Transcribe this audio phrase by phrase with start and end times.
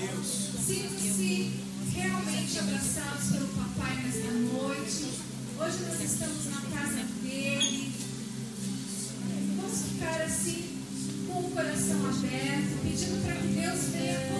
[0.00, 0.50] Deus.
[0.66, 1.50] Sinto-se
[1.92, 5.04] realmente abraçados pelo Papai nesta noite.
[5.58, 7.92] Hoje nós estamos na casa dele.
[9.56, 10.78] Vamos ficar assim,
[11.26, 14.39] com o coração aberto, pedindo para que Deus venha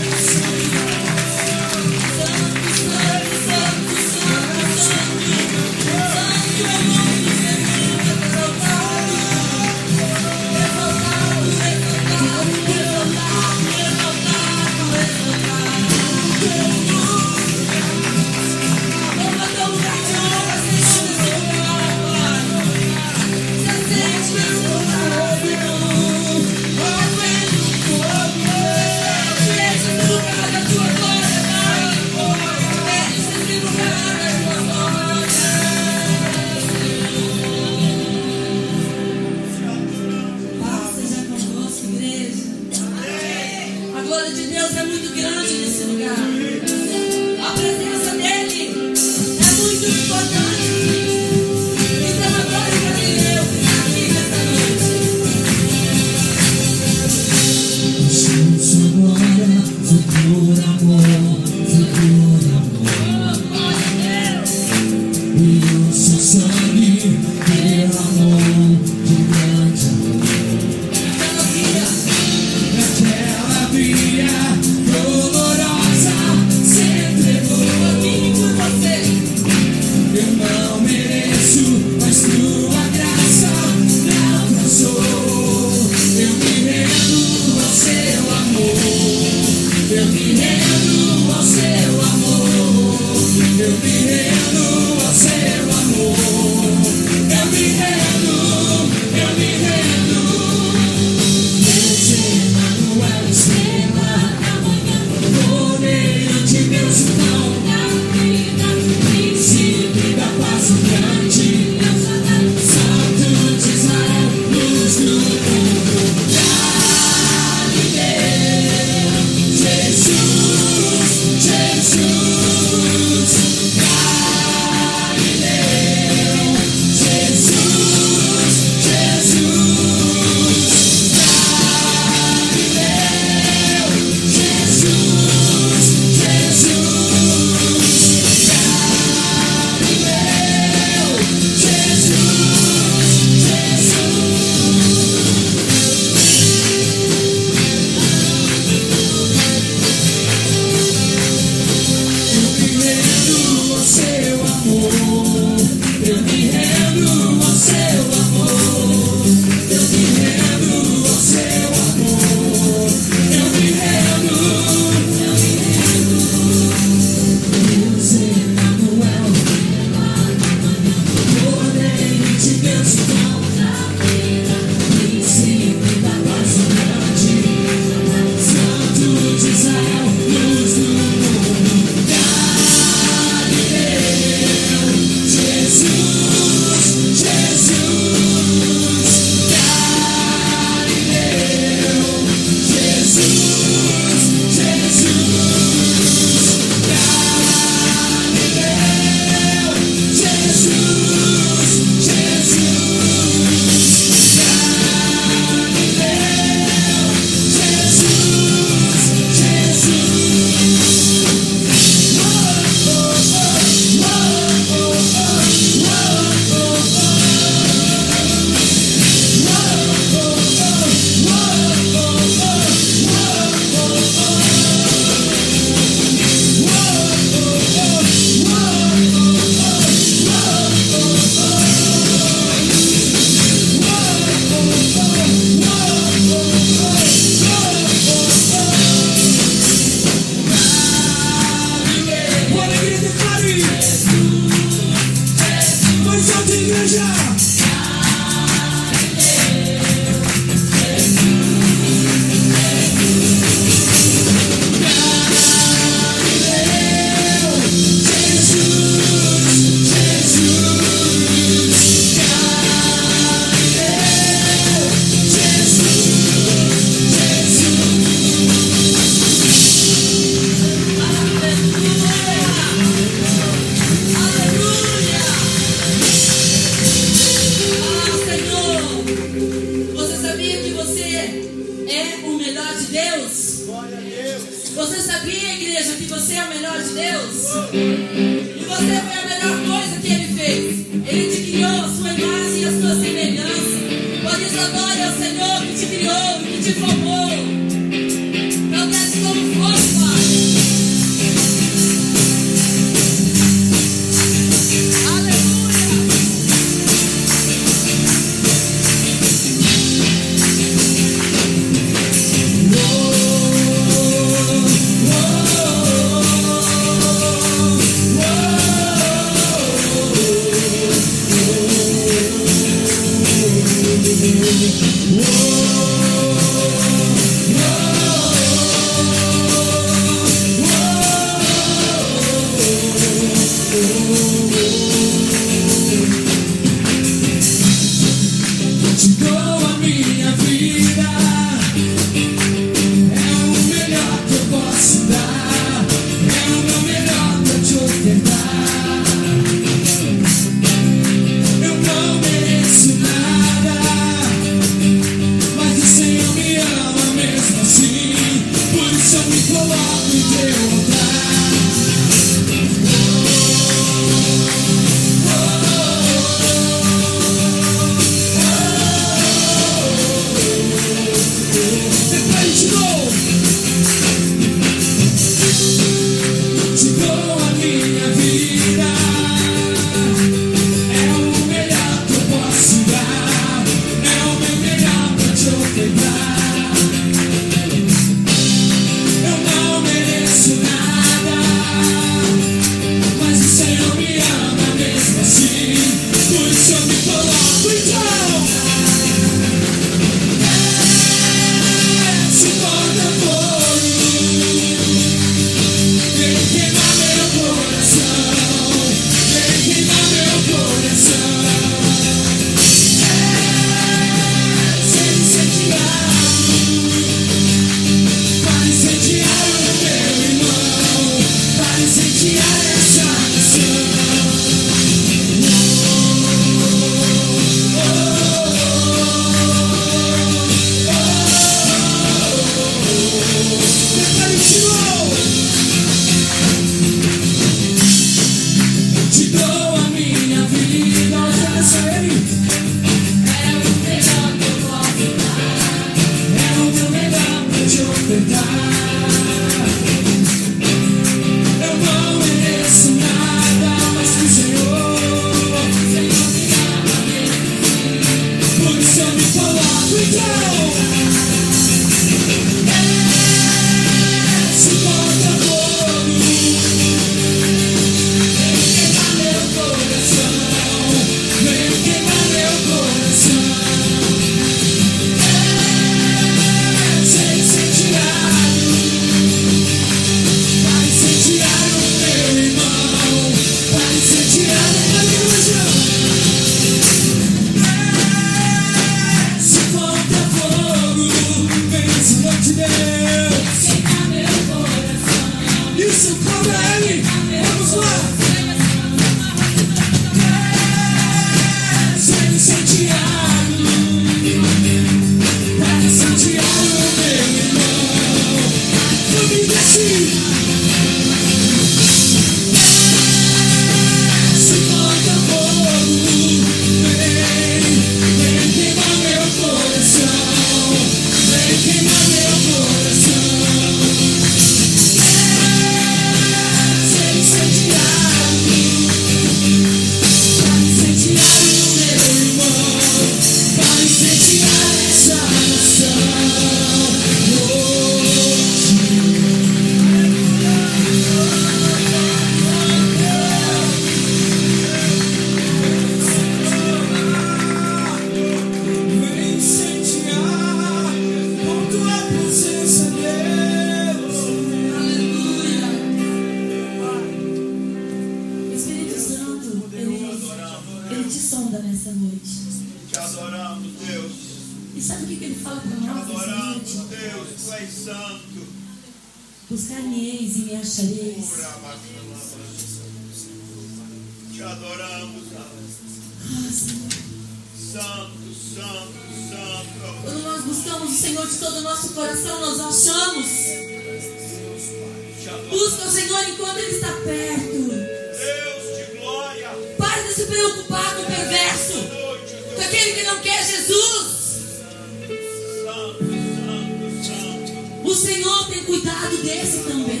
[598.64, 600.00] cuidado desse também.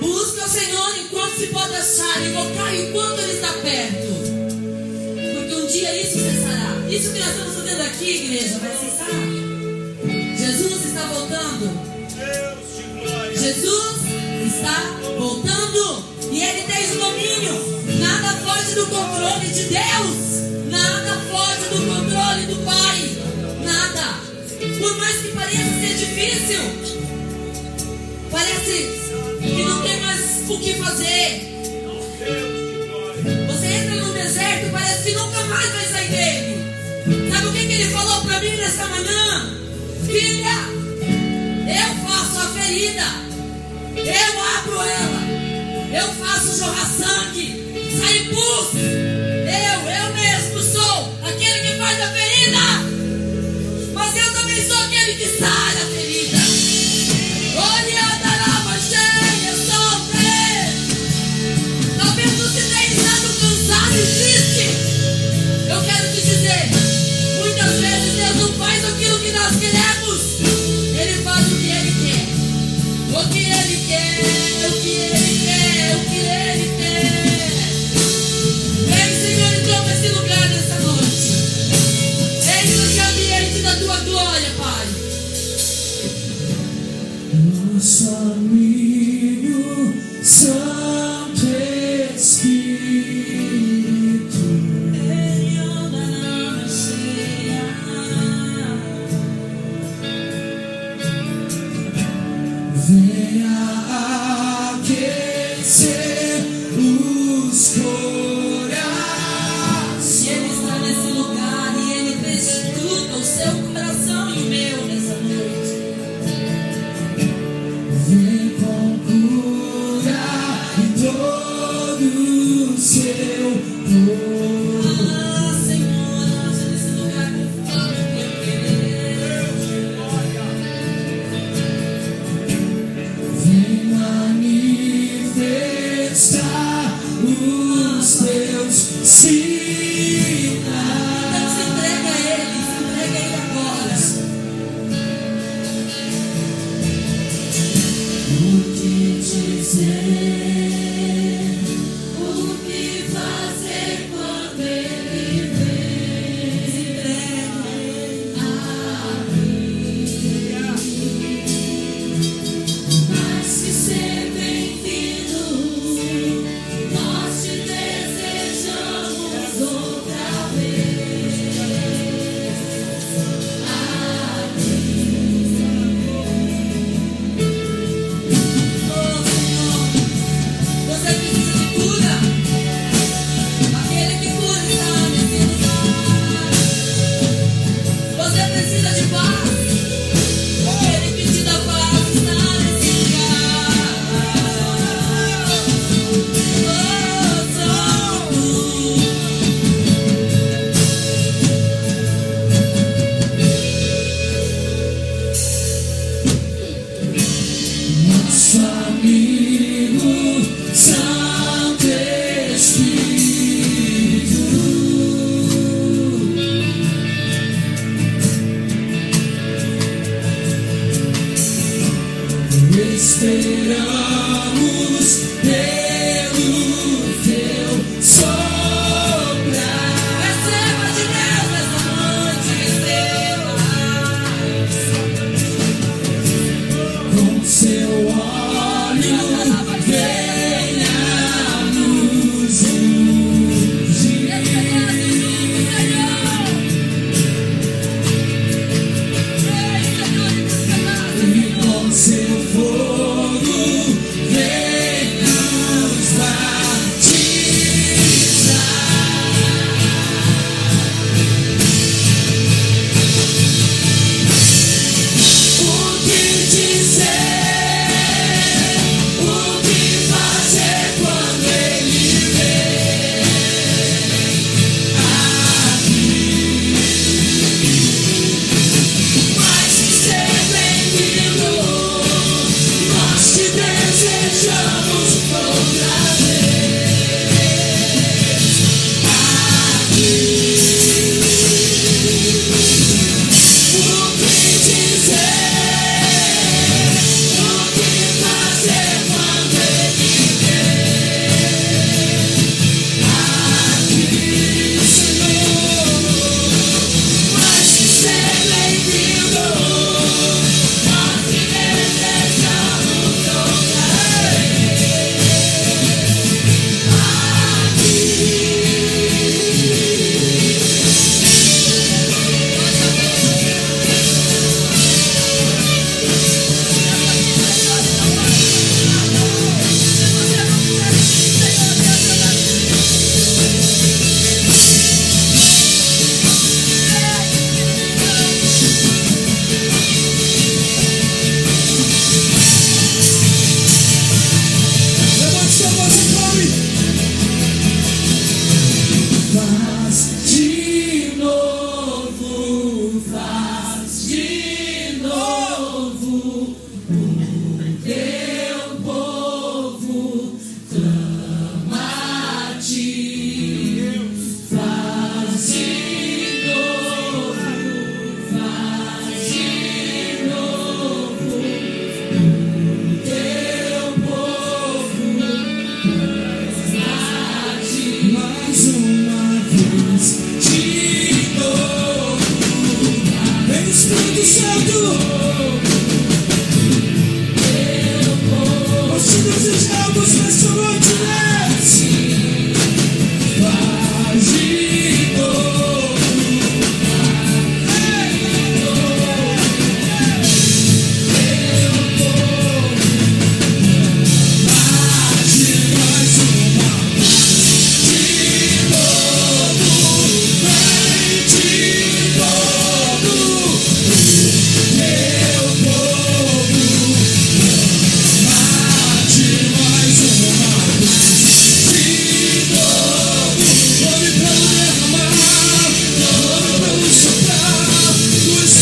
[0.00, 4.08] Busca o Senhor enquanto se pode achar, invocar enquanto Ele está perto.
[5.34, 6.76] Porque um dia isso cessará.
[6.88, 9.08] Isso que nós estamos fazendo aqui, igreja, vai cessar.
[10.36, 11.70] Jesus está voltando.
[13.38, 13.96] Jesus
[14.46, 16.04] está voltando.
[16.32, 18.00] E Ele tem o domínio.
[18.00, 20.70] Nada foge do controle de Deus.
[20.70, 22.69] Nada foge do controle do controle
[24.80, 26.60] por mais que pareça ser difícil,
[28.30, 28.90] parece
[29.42, 31.50] que não tem mais o que fazer.
[33.46, 37.30] Você entra no deserto e parece que nunca mais vai sair dele.
[37.30, 39.50] Sabe o que, que ele falou para mim nessa manhã?
[40.06, 40.56] Filha,
[41.68, 43.06] eu faço a ferida,
[43.96, 49.09] eu abro ela, eu faço jorrar sangue, sai pus.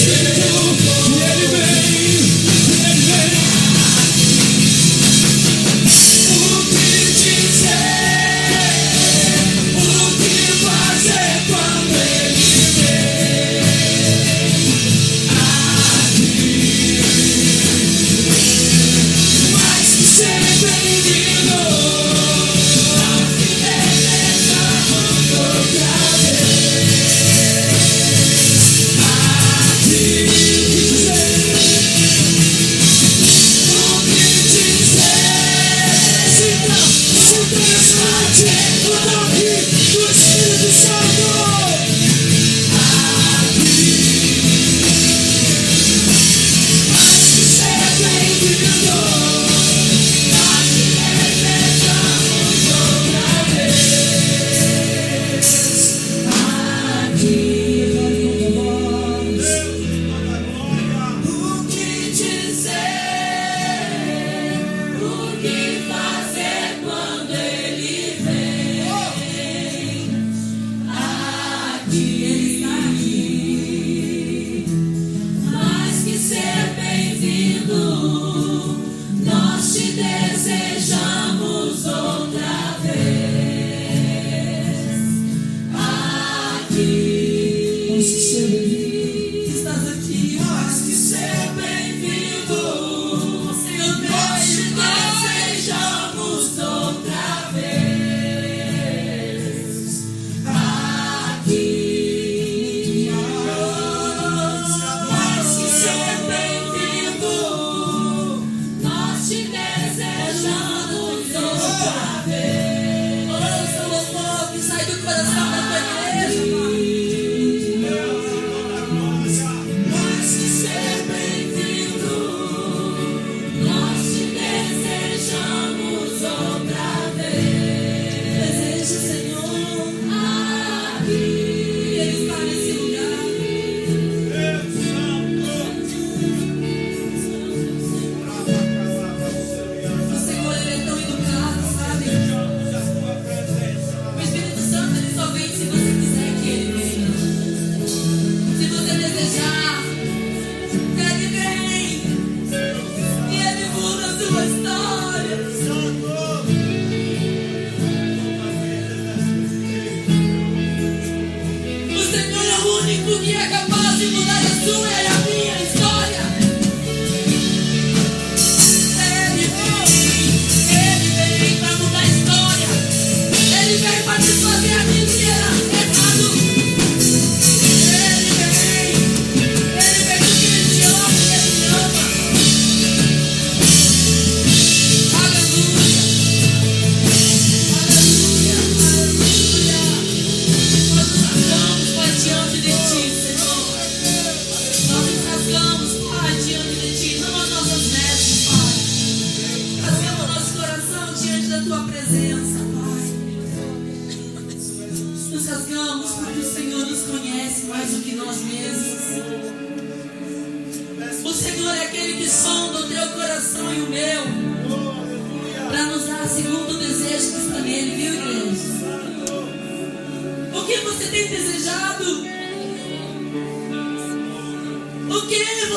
[0.08, 0.47] Yeah.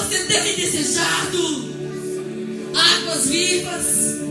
[0.02, 1.72] Você tem desejado?
[2.74, 4.31] Águas vivas.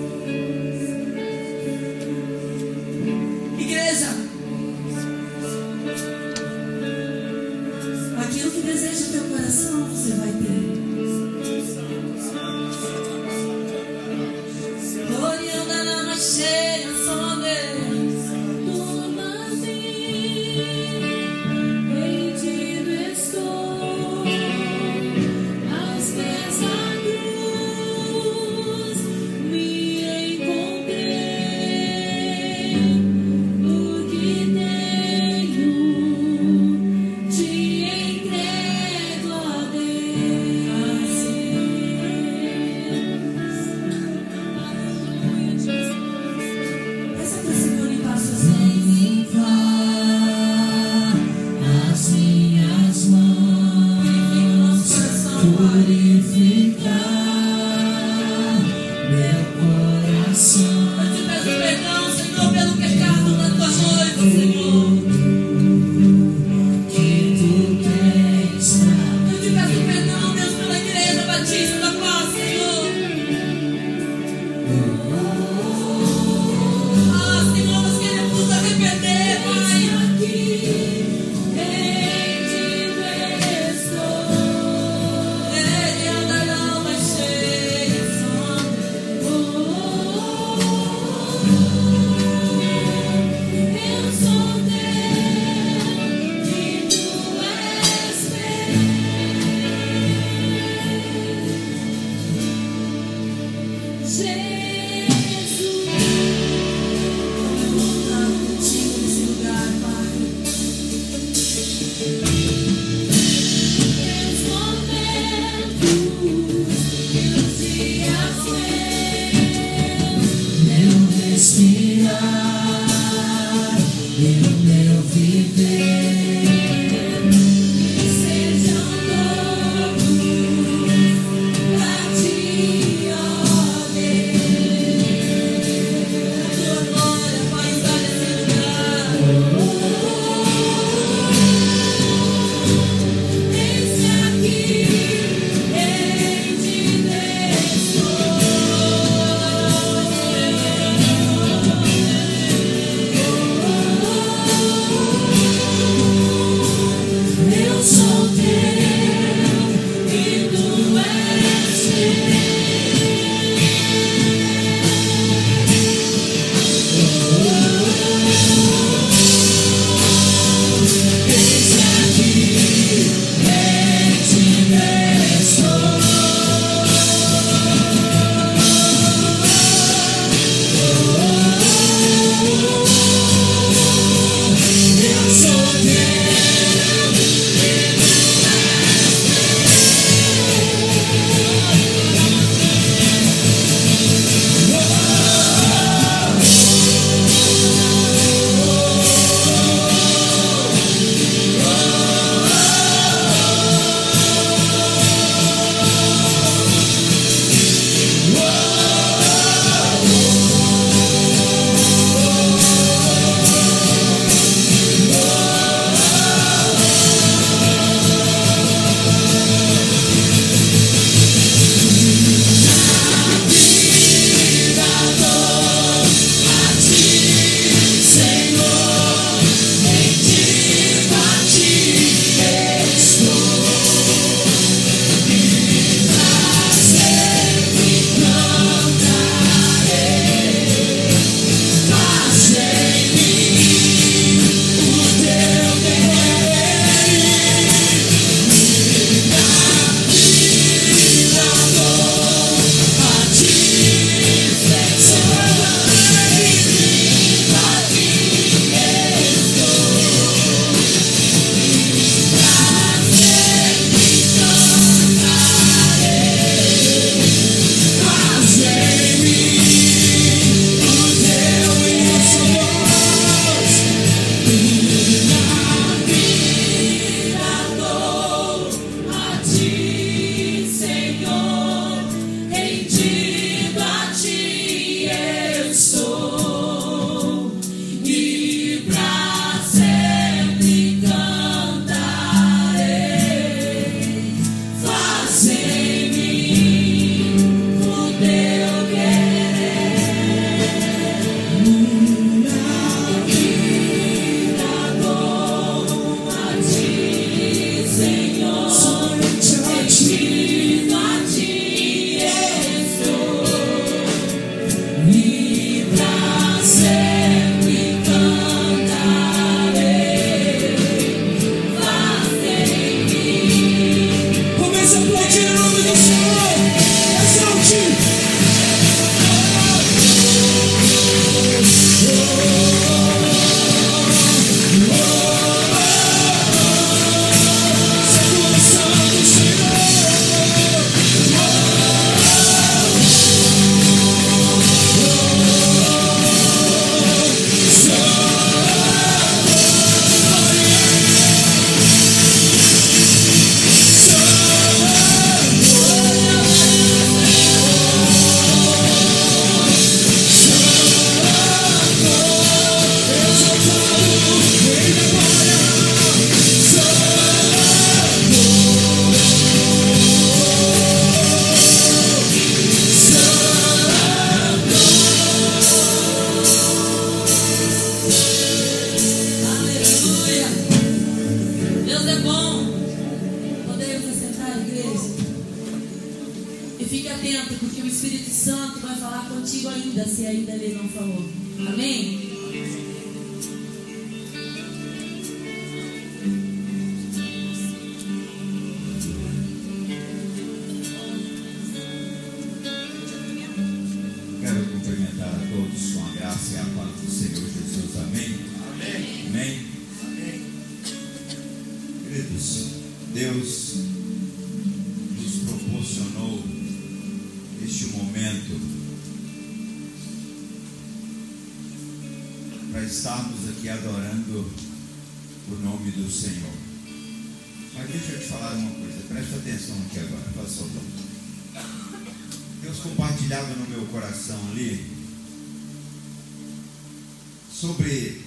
[437.60, 438.22] Sobre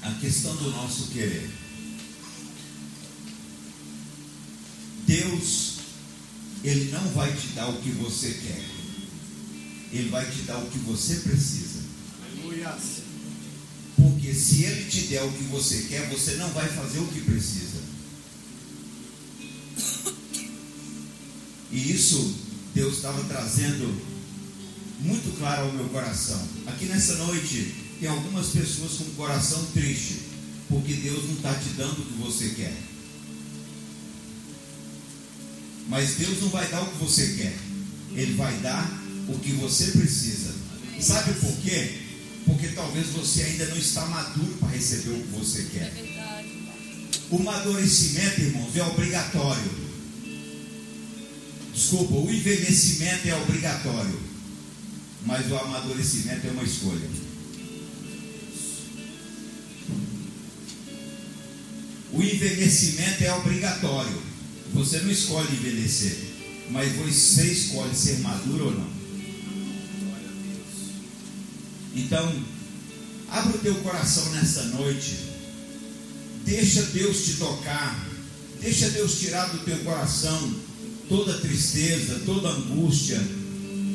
[0.00, 1.50] a questão do nosso querer.
[5.06, 5.74] Deus,
[6.64, 8.64] Ele não vai te dar o que você quer,
[9.92, 11.80] Ele vai te dar o que você precisa.
[12.24, 12.78] Aleluia.
[13.96, 17.20] Porque se Ele te der o que você quer, você não vai fazer o que
[17.20, 17.80] precisa.
[21.72, 22.34] E isso
[22.74, 24.00] Deus estava trazendo
[25.00, 26.42] muito claro ao meu coração.
[26.66, 30.20] Aqui nessa noite tem algumas pessoas com o coração triste,
[30.70, 32.74] porque Deus não está te dando o que você quer.
[35.86, 37.54] Mas Deus não vai dar o que você quer,
[38.14, 38.90] Ele vai dar
[39.28, 40.54] o que você precisa.
[40.98, 41.98] Sabe por quê?
[42.46, 45.92] Porque talvez você ainda não está maduro para receber o que você quer.
[47.30, 49.90] O amadurecimento, irmãos, é obrigatório.
[51.74, 54.20] Desculpa, o envelhecimento é obrigatório,
[55.26, 57.29] mas o amadurecimento é uma escolha.
[62.12, 64.22] O envelhecimento é obrigatório.
[64.72, 66.16] Você não escolhe envelhecer,
[66.70, 68.90] mas você escolhe ser maduro ou não.
[71.94, 72.44] Então,
[73.28, 75.16] abra o teu coração nessa noite.
[76.44, 78.08] Deixa Deus te tocar.
[78.60, 80.54] Deixa Deus tirar do teu coração
[81.08, 83.20] toda tristeza, toda angústia.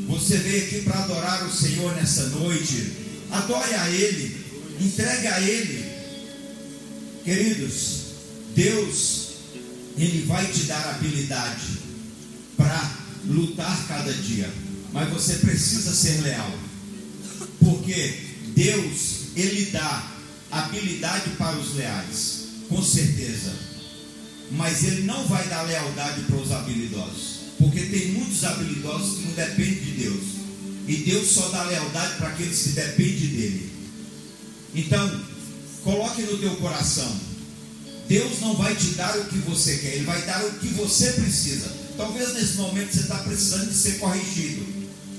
[0.08, 2.92] Você veio aqui para adorar o Senhor nessa noite.
[3.32, 4.36] Adore a Ele,
[4.80, 5.86] entregue a Ele.
[7.24, 8.05] Queridos,
[8.56, 9.28] Deus,
[9.98, 11.80] Ele vai te dar habilidade
[12.58, 14.52] para lutar cada dia,
[14.94, 16.52] mas você precisa ser leal,
[17.60, 18.22] porque
[18.56, 20.16] Deus, Ele dá
[20.52, 23.54] habilidade para os leais, com certeza.
[24.52, 29.34] Mas ele não vai dar lealdade para os habilidosos, porque tem muitos habilidosos que não
[29.34, 30.24] dependem de Deus,
[30.88, 33.72] e Deus só dá lealdade para aqueles que dependem dele.
[34.76, 35.22] Então,
[35.84, 37.20] coloque no teu coração:
[38.08, 41.12] Deus não vai te dar o que você quer, Ele vai dar o que você
[41.14, 41.72] precisa.
[41.98, 44.66] Talvez nesse momento você está precisando de ser corrigido,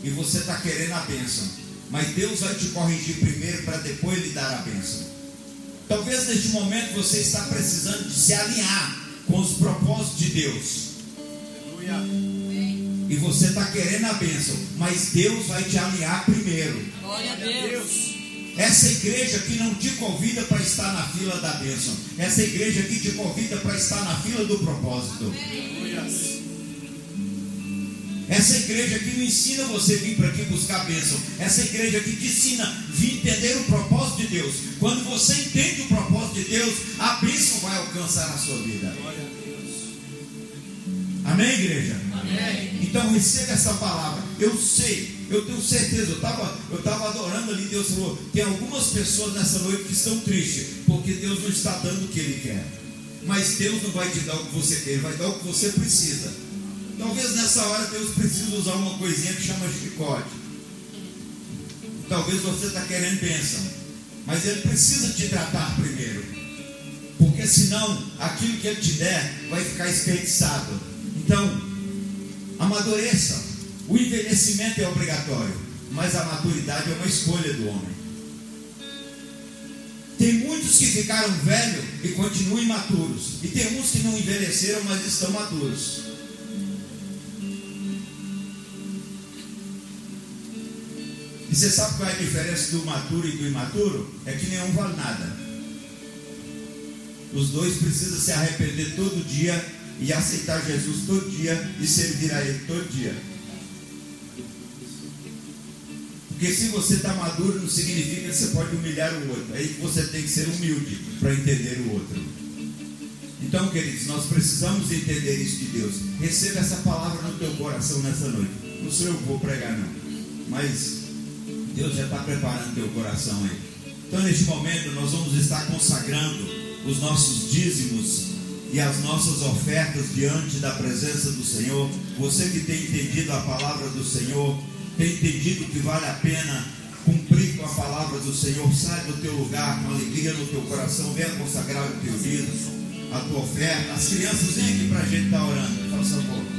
[0.05, 1.45] e você está querendo a bênção,
[1.91, 5.01] mas Deus vai te corrigir primeiro para depois lhe dar a bênção.
[5.89, 10.87] Talvez neste momento você está precisando de se alinhar com os propósitos de Deus.
[11.89, 12.77] Aleluia.
[13.09, 16.85] E você está querendo a bênção, mas Deus vai te alinhar primeiro.
[17.01, 18.16] Glória a Deus.
[18.57, 21.95] Essa igreja que não te convida para estar na fila da bênção.
[22.19, 25.33] Essa igreja que te convida para estar na fila do propósito.
[28.29, 31.19] Essa igreja que não ensina você a vir para aqui buscar bênção.
[31.39, 34.55] Essa igreja que te ensina a vir entender o propósito de Deus.
[34.81, 38.97] Quando você entende o propósito de Deus, a bênção vai alcançar a sua vida.
[41.25, 42.01] Amém, igreja?
[42.13, 42.79] Amém.
[42.83, 44.23] Então receba essa palavra.
[44.41, 46.13] Eu sei, eu tenho certeza.
[46.13, 47.65] Eu estava eu tava adorando ali.
[47.67, 52.05] Deus falou: tem algumas pessoas nessa noite que estão tristes, porque Deus não está dando
[52.05, 52.65] o que Ele quer.
[53.25, 55.47] Mas Deus não vai te dar o que você quer, Ele vai dar o que
[55.47, 56.33] você precisa.
[56.99, 60.31] Talvez nessa hora Deus precise usar uma coisinha que chama chicote.
[62.09, 63.61] Talvez você está querendo bênção,
[64.27, 66.25] mas Ele precisa te tratar primeiro.
[67.19, 70.81] Porque senão aquilo que Ele te der vai ficar desperdiçado.
[71.17, 71.63] Então,
[72.61, 73.56] amadureça.
[73.89, 75.55] O envelhecimento é obrigatório,
[75.93, 77.97] mas a maturidade é uma escolha do homem.
[80.19, 83.35] Tem muitos que ficaram velhos e continuam imaturos.
[83.43, 86.01] E tem uns que não envelheceram, mas estão maduros.
[91.51, 94.15] E você sabe qual é a diferença do maturo e do imaturo?
[94.25, 95.37] É que nenhum vale nada.
[97.33, 99.65] Os dois precisam se arrepender todo dia
[100.01, 103.15] e aceitar Jesus todo dia e servir a Ele todo dia.
[106.39, 109.55] Porque se você está maduro, não significa que você pode humilhar o outro.
[109.55, 112.23] Aí você tem que ser humilde para entender o outro.
[113.43, 115.95] Então, queridos, nós precisamos entender isso de Deus.
[116.21, 118.51] Receba essa palavra no teu coração nessa noite.
[118.83, 119.89] não sou eu que vou pregar, não.
[120.51, 121.05] Mas
[121.75, 123.59] Deus já está preparando teu coração aí.
[124.07, 126.45] Então, neste momento, nós vamos estar consagrando
[126.87, 128.27] os nossos dízimos
[128.75, 131.91] e as nossas ofertas diante da presença do Senhor.
[132.19, 134.63] Você que tem entendido a palavra do Senhor,
[134.97, 136.65] tem entendido que vale a pena
[137.05, 141.13] cumprir com a palavra do Senhor, sai do teu lugar com alegria no teu coração,
[141.13, 142.53] venha consagrar o teu vida,
[143.13, 143.93] a tua oferta.
[143.93, 146.37] As crianças vêm aqui para a gente estar orando, por favor.
[146.37, 146.56] Aleluia.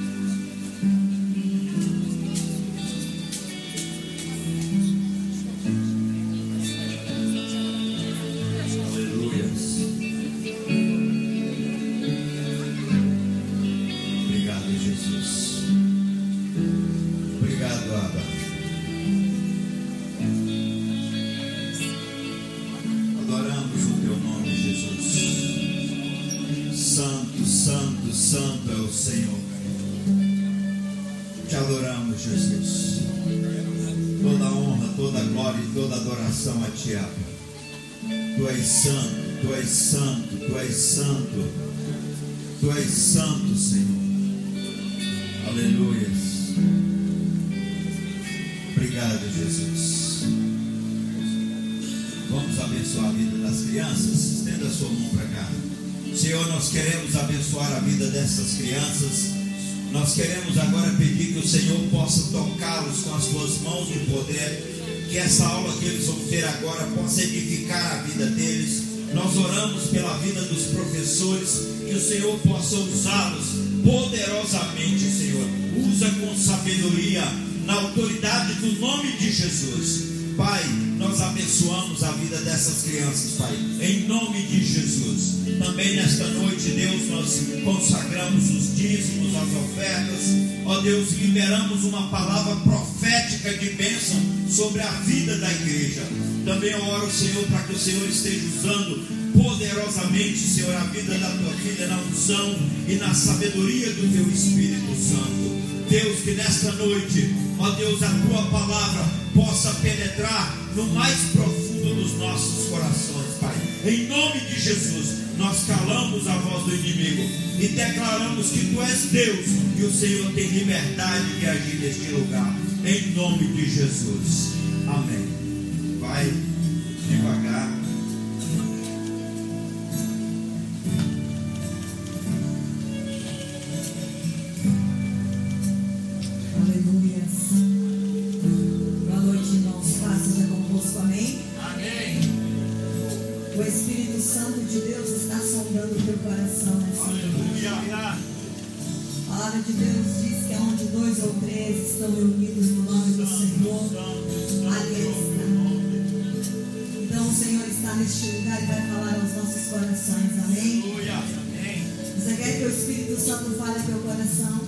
[42.60, 43.86] Tu és santo, Senhor.
[45.48, 46.10] Aleluia.
[48.76, 50.24] Obrigado, Jesus.
[52.32, 54.40] Vamos abençoar a vida das crianças.
[54.40, 55.52] Estenda a sua mão para cá.
[56.16, 59.38] Senhor, nós queremos abençoar a vida dessas crianças.
[59.92, 65.06] Nós queremos agora pedir que o Senhor possa tocá-los com as suas mãos de poder.
[65.12, 68.84] Que essa aula que eles vão ter agora possa edificar a vida deles.
[69.14, 73.46] Nós oramos pela vida dos professores, que o Senhor possa usá-los
[73.84, 75.48] poderosamente, Senhor.
[75.88, 77.24] Usa com sabedoria,
[77.66, 80.08] na autoridade do nome de Jesus.
[80.36, 80.64] Pai,
[80.98, 85.38] nós abençoamos a vida dessas crianças, Pai, em nome de Jesus.
[85.58, 90.24] Também nesta noite, Deus, nós consagramos os dízimos, as ofertas.
[90.66, 94.18] Ó Deus, liberamos uma palavra profética de bênção
[94.50, 96.04] sobre a vida da igreja.
[96.46, 101.54] Também oro, Senhor, para que o Senhor esteja usando poderosamente, Senhor, a vida da tua
[101.54, 102.56] filha na unção
[102.88, 105.58] e na sabedoria do teu Espírito Santo.
[105.90, 112.14] Deus, que nesta noite, ó Deus, a tua palavra possa penetrar no mais profundo dos
[112.20, 113.56] nossos corações, Pai.
[113.86, 117.24] Em nome de Jesus, nós calamos a voz do inimigo
[117.60, 119.46] e declaramos que tu és Deus
[119.78, 122.54] e o Senhor tem liberdade de agir neste lugar.
[122.84, 124.54] Em nome de Jesus.
[124.88, 125.28] Amém.
[126.00, 126.34] Vai
[127.10, 127.77] devagar.
[144.68, 147.66] De Deus está sondando o teu coração nessa noite.
[147.68, 148.18] A
[149.30, 153.82] palavra de Deus diz que onde dois ou três estão reunidos no nome do Senhor,
[154.68, 155.46] ali Ele está.
[157.02, 160.32] Então o Senhor está neste lugar e vai falar aos nossos corações.
[160.44, 160.84] Amém.
[162.18, 164.67] Você quer que o Espírito Santo fale ao teu coração?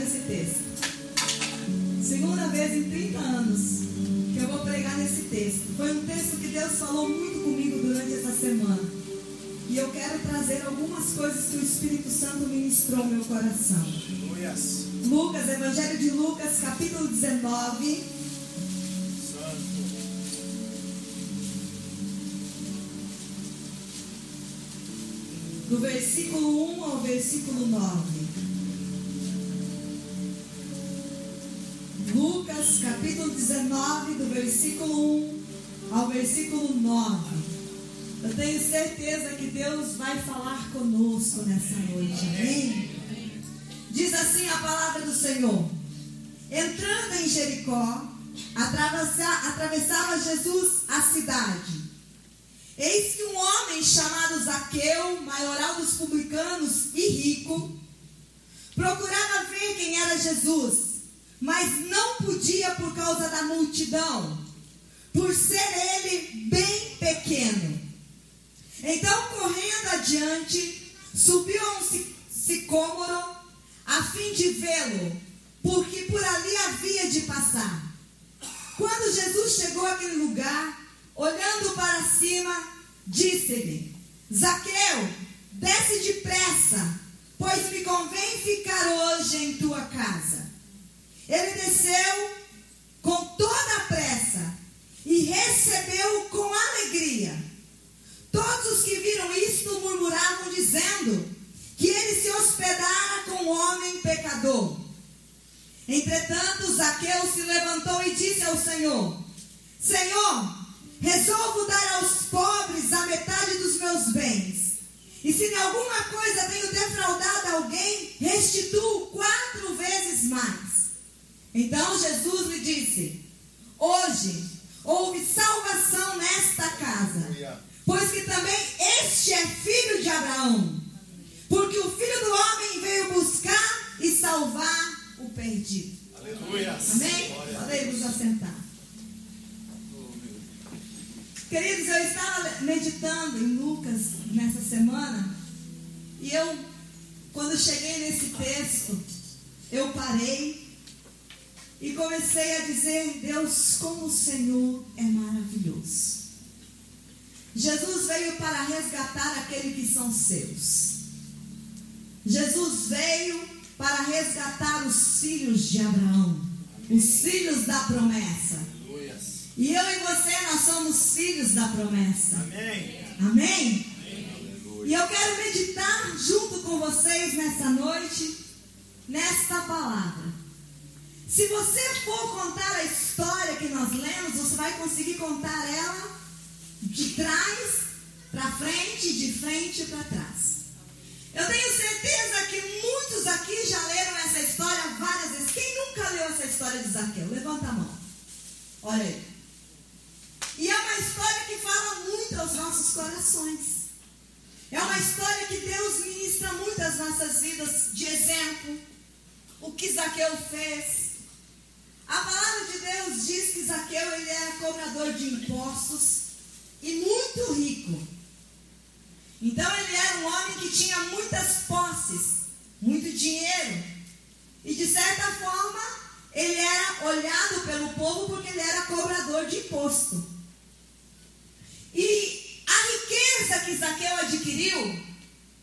[0.00, 0.60] Nesse texto.
[2.02, 3.60] Segunda vez em 30 anos
[4.32, 5.76] que eu vou pregar nesse texto.
[5.76, 8.82] Foi um texto que Deus falou muito comigo durante essa semana.
[9.68, 13.84] E eu quero trazer algumas coisas que o Espírito Santo ministrou ao meu coração.
[15.04, 18.04] Lucas, Evangelho de Lucas, capítulo 19.
[19.30, 19.80] Santo.
[25.70, 28.29] do versículo 1 ao versículo 9.
[32.60, 35.44] Lucas, capítulo 19, do versículo 1
[35.92, 37.18] ao versículo 9.
[38.22, 42.20] Eu tenho certeza que Deus vai falar conosco nessa noite.
[42.20, 42.90] Amém?
[43.90, 45.70] Diz assim a palavra do Senhor:
[46.50, 48.06] Entrando em Jericó,
[48.54, 51.80] atravessa- atravessava Jesus a cidade.
[52.76, 57.72] Eis que um homem chamado Zaqueu, maioral dos publicanos e rico,
[58.74, 60.89] procurava ver quem era Jesus,
[61.40, 64.38] mas não podia por causa da multidão,
[65.12, 65.62] por ser
[66.04, 67.80] ele bem pequeno.
[68.82, 73.36] Então, correndo adiante, subiu a um sicômoro
[73.86, 75.20] a fim de vê-lo,
[75.62, 77.90] porque por ali havia de passar.
[78.76, 80.80] Quando Jesus chegou àquele lugar,
[81.14, 82.68] olhando para cima,
[83.06, 83.94] disse-lhe:
[84.32, 85.08] Zaqueu,
[85.52, 87.00] desce depressa,
[87.38, 90.39] pois me convém ficar hoje em tua casa.
[91.30, 92.30] Ele desceu
[93.00, 94.52] com toda a pressa
[95.06, 97.32] e recebeu com alegria.
[98.32, 101.36] Todos os que viram isto murmuravam, dizendo
[101.76, 104.76] que ele se hospedara com um homem pecador.
[105.86, 109.16] Entretanto, Zaqueu se levantou e disse ao Senhor:
[109.80, 110.54] Senhor,
[111.00, 114.80] resolvo dar aos pobres a metade dos meus bens.
[115.22, 120.69] E se em alguma coisa tenho defraudado alguém, restituo quatro vezes mais.
[121.54, 123.20] Então Jesus lhe disse:
[123.78, 124.50] Hoje
[124.84, 127.58] houve salvação nesta casa, Aleluia.
[127.84, 128.58] pois que também
[129.04, 130.80] este é filho de Abraão.
[131.48, 135.98] Porque o filho do homem veio buscar e salvar o perdido.
[136.14, 136.90] Aleluias.
[136.92, 137.34] Amém?
[137.58, 138.54] Podemos assentar.
[141.48, 145.34] Queridos, eu estava meditando em Lucas nessa semana
[146.20, 146.56] e eu,
[147.32, 148.96] quando cheguei nesse texto,
[149.72, 150.59] eu parei
[151.80, 156.20] e comecei a dizer: Deus, como o Senhor é maravilhoso.
[157.54, 161.00] Jesus veio para resgatar aquele que são seus.
[162.24, 163.40] Jesus veio
[163.76, 166.40] para resgatar os filhos de Abraão,
[166.90, 168.60] os filhos da promessa.
[169.56, 172.36] E eu e você, nós somos filhos da promessa.
[172.36, 173.04] Amém.
[173.20, 173.86] Amém?
[174.86, 178.38] E eu quero meditar junto com vocês nessa noite,
[179.08, 180.39] nesta palavra.
[181.30, 186.10] Se você for contar a história que nós lemos, você vai conseguir contar ela
[186.82, 187.82] de trás
[188.32, 190.50] para frente, de frente para trás.
[191.32, 195.52] Eu tenho certeza que muitos aqui já leram essa história várias vezes.
[195.52, 197.28] Quem nunca leu essa história de Zaqueu?
[197.28, 197.98] Levanta a mão.
[198.82, 199.24] Olha aí.
[200.58, 203.60] E é uma história que fala muito aos nossos corações.
[204.72, 208.80] É uma história que Deus ministra muito às nossas vidas de exemplo.
[209.60, 211.09] O que Zaqueu fez.
[212.10, 216.22] A palavra de Deus diz que Zaqueu ele era cobrador de impostos
[216.82, 218.02] e muito rico.
[219.40, 222.46] Então ele era um homem que tinha muitas posses,
[222.82, 223.84] muito dinheiro.
[224.64, 225.80] E de certa forma,
[226.32, 230.28] ele era olhado pelo povo porque ele era cobrador de imposto.
[231.94, 235.00] E a riqueza que Zaqueu adquiriu,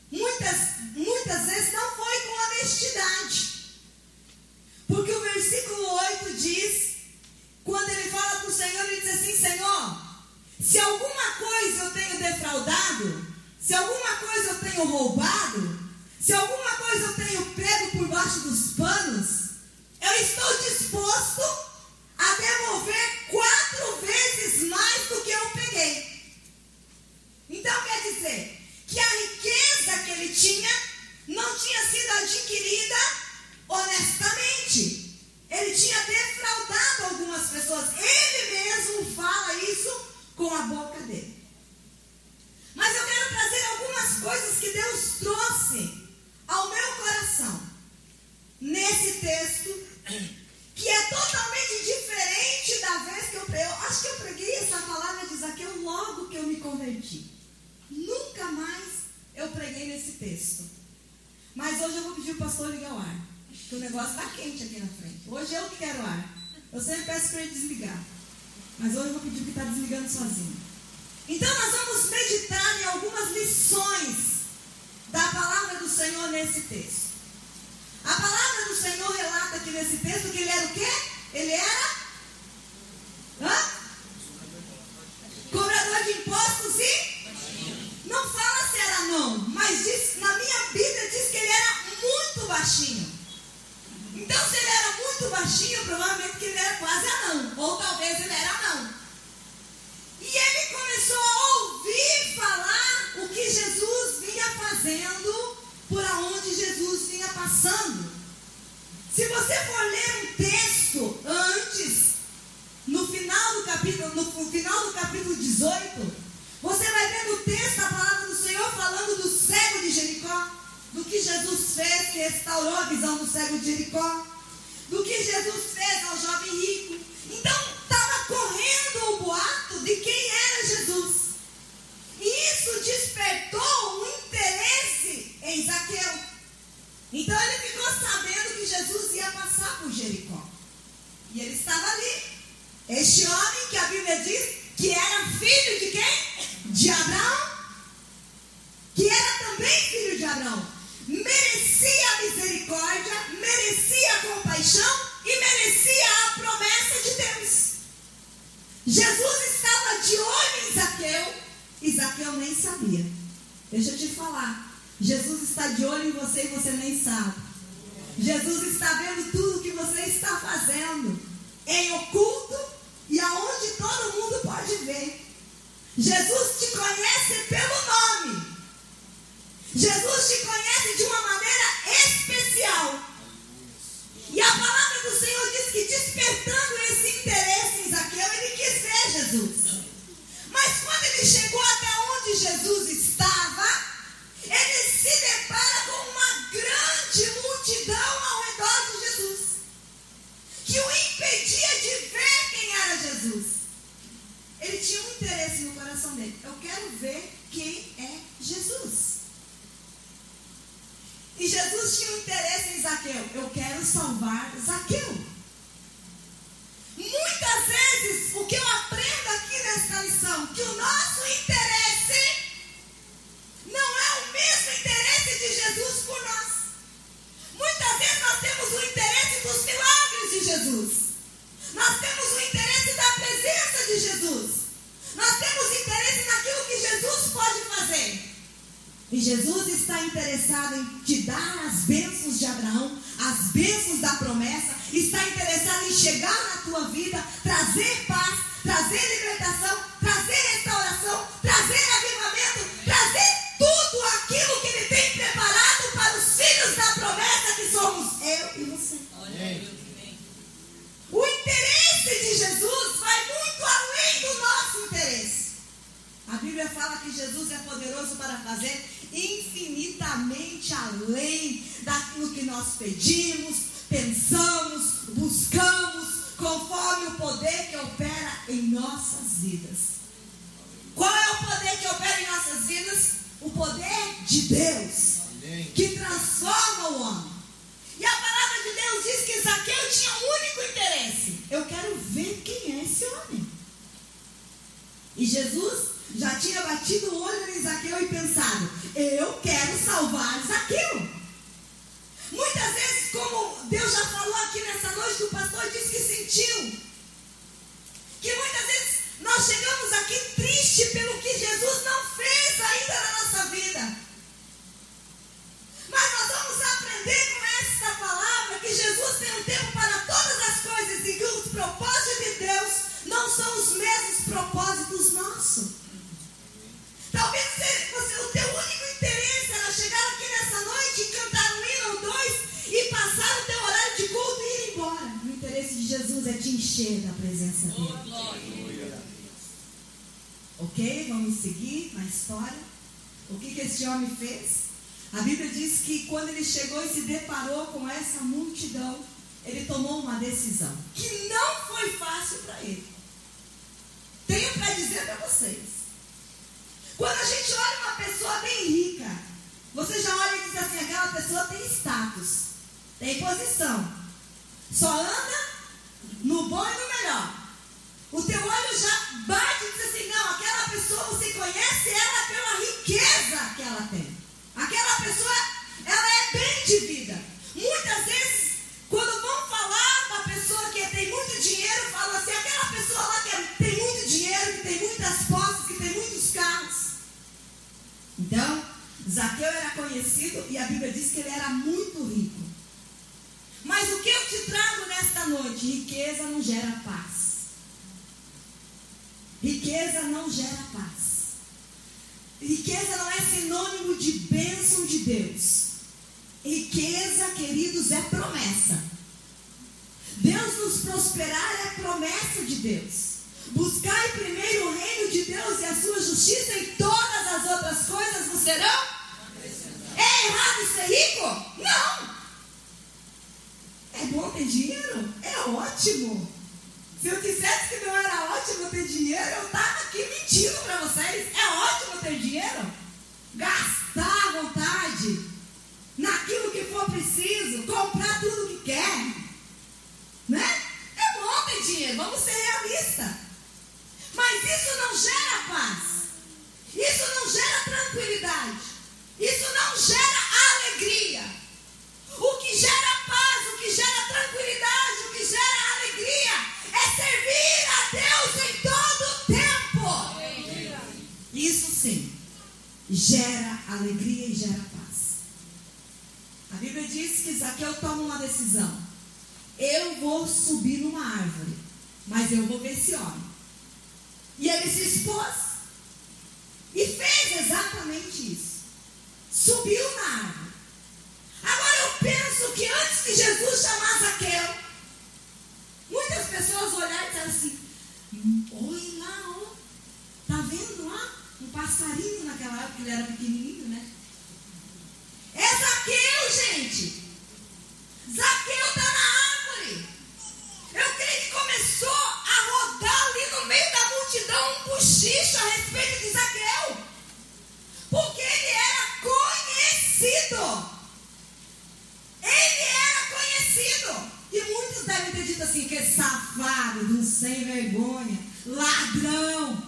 [0.09, 0.57] muitas,
[0.95, 3.46] muitas vezes não foi com honestidade.
[4.88, 6.95] Porque o versículo 8 diz,
[7.63, 10.01] quando ele fala com o Senhor, ele diz assim: Senhor,
[10.61, 13.27] se alguma coisa eu tenho defraudado,
[13.59, 15.79] se alguma coisa eu tenho roubado,
[16.21, 19.27] se alguma coisa eu tenho pego por baixo dos panos,
[20.01, 21.41] eu estou disposto
[22.17, 26.17] a devolver quatro vezes mais do que eu peguei.
[27.49, 30.69] Então quer dizer que a riqueza que ele tinha
[31.27, 33.26] não tinha sido adquirida
[33.68, 35.07] honestamente.
[35.49, 37.86] Ele tinha defraudado algumas pessoas.
[37.97, 39.89] Ele mesmo fala isso
[40.36, 41.38] com a boca dele.
[42.76, 46.07] Mas eu quero trazer algumas coisas que Deus trouxe
[46.47, 47.61] ao meu coração
[48.61, 49.88] nesse texto,
[50.76, 53.65] que é totalmente diferente da vez que eu preguei.
[53.65, 57.32] Eu acho que eu preguei essa palavra de Zaqueu logo que eu me converti.
[57.89, 58.84] Nunca mais
[59.36, 60.70] eu preguei nesse texto.
[61.55, 63.36] Mas hoje eu vou pedir o pastor ligar o ar.
[63.68, 65.24] Que o negócio está quente aqui na frente.
[65.28, 66.38] Hoje eu que quero ar.
[66.72, 68.03] Eu sempre peço para ele desligar.
[68.80, 70.55] Mas hoje eu vou pedir que está desligando sozinho.
[71.28, 74.15] Então nós vamos meditar em algumas lições
[75.09, 77.07] da palavra do Senhor nesse texto.
[78.05, 80.88] A palavra do Senhor relata aqui nesse texto que ele era o quê?
[81.34, 81.95] Ele era?
[83.41, 83.72] Hã?
[85.51, 88.07] Cobrador de impostos e?
[88.07, 92.47] Não fala se era não, mas diz, na minha Bíblia diz que ele era muito
[92.47, 93.16] baixinho.
[94.24, 97.53] Então, se ele era muito baixinho, provavelmente que ele era quase anão.
[97.57, 98.89] Ou talvez ele era anão.
[100.22, 105.57] E ele começou a ouvir falar o que Jesus vinha fazendo
[105.88, 108.11] por aonde Jesus vinha passando.
[109.13, 112.07] Se você for ler um texto antes,
[112.88, 116.28] no final do capítulo, no final do capítulo 18,
[116.61, 120.51] você vai ver no texto a palavra do Senhor falando do cego de Jericó,
[120.97, 124.25] do que Jesus fez, que restaurou a visão do cego de Jericó,
[124.89, 126.99] do que Jesus fez ao jovem rico.
[127.29, 131.15] Então estava correndo o boato de quem era Jesus.
[132.19, 136.19] E isso despertou um interesse em Zaqueu.
[137.13, 140.43] Então ele ficou sabendo que Jesus ia passar por Jericó.
[141.35, 142.23] E ele estava ali.
[142.89, 146.73] Este homem que a Bíblia diz que era filho de quem?
[146.73, 147.49] De Abraão.
[148.95, 150.76] Que era também filho de Abraão.
[151.08, 157.68] Merecia a misericórdia, merecia a compaixão e merecia a promessa de Deus.
[158.86, 161.34] Jesus estava de olho em Zaqueu
[161.82, 163.05] e Zaqueu nem sabia.
[163.72, 164.68] Deixa eu te falar.
[164.99, 167.34] Jesus está de olho em você e você nem sabe.
[168.20, 171.20] Jesus está vendo tudo que você está fazendo
[171.68, 172.58] em oculto
[173.10, 175.26] e aonde todo mundo pode ver.
[175.97, 178.57] Jesus te conhece pelo nome.
[179.76, 182.99] Jesus te conhece de uma maneira especial.
[184.30, 189.11] E a palavra do Senhor diz que despertando esse interesse em Zaqueu, ele quis ver
[189.11, 189.68] Jesus.
[190.51, 191.57] Mas quando ele chegou
[413.51, 418.27] Buscai primeiro o reino de Deus e a sua justiça e todas as outras coisas
[418.27, 418.97] vos serão.
[419.95, 421.45] É errado ser rico?
[421.57, 422.17] Não.
[423.93, 425.13] É bom ter dinheiro?
[425.23, 426.31] É ótimo.
[427.01, 431.27] Se eu dissesse que não era ótimo ter dinheiro, eu estava aqui mentindo para vocês.
[431.35, 432.71] É ótimo ter dinheiro.
[433.35, 435.29] Gastar à vontade.
[435.97, 437.63] Naquilo que for preciso.
[437.63, 439.13] Comprar tudo que quer.
[440.29, 440.61] Né?
[440.95, 441.97] É bom ter dinheiro.
[441.97, 443.26] Vamos ser realistas.
[444.18, 445.84] Mas isso não gera paz.
[446.74, 448.57] Isso não gera tranquilidade.
[449.20, 451.24] Isso não gera alegria.
[452.18, 456.34] O que gera paz, o que gera tranquilidade, o que gera alegria
[456.74, 459.86] é servir a Deus em todo tempo.
[461.32, 462.11] Isso sim,
[462.89, 465.18] gera alegria e gera paz.
[466.53, 468.82] A Bíblia diz que Zaqueu toma uma decisão.
[469.59, 471.55] Eu vou subir numa árvore,
[472.07, 473.26] mas eu vou ver esse homem.
[474.39, 475.35] E ele se expôs.
[476.75, 478.57] E fez exatamente isso.
[479.31, 480.51] Subiu na árvore.
[481.43, 484.55] Agora eu penso que antes que Jesus chamasse Zaqueu,
[485.89, 487.59] muitas pessoas olharam e disseram assim:
[488.13, 489.55] "Hum, Olha lá, ó,
[490.27, 491.11] tá vendo lá?
[491.41, 493.91] Um passarinho naquela época, ele era pequenininho, né?
[495.35, 497.03] É Zaqueu, gente.
[498.13, 499.26] Zaqueu está na árvore.
[500.78, 506.01] Eu creio que começou a rodar ali no meio da multidão um bochicho a respeito
[506.01, 506.78] de Zaqueu.
[507.89, 510.69] Porque ele era conhecido.
[512.21, 514.11] Ele era conhecido.
[514.32, 519.63] E muitos devem ter dito assim: que safado, de um sem vergonha, ladrão,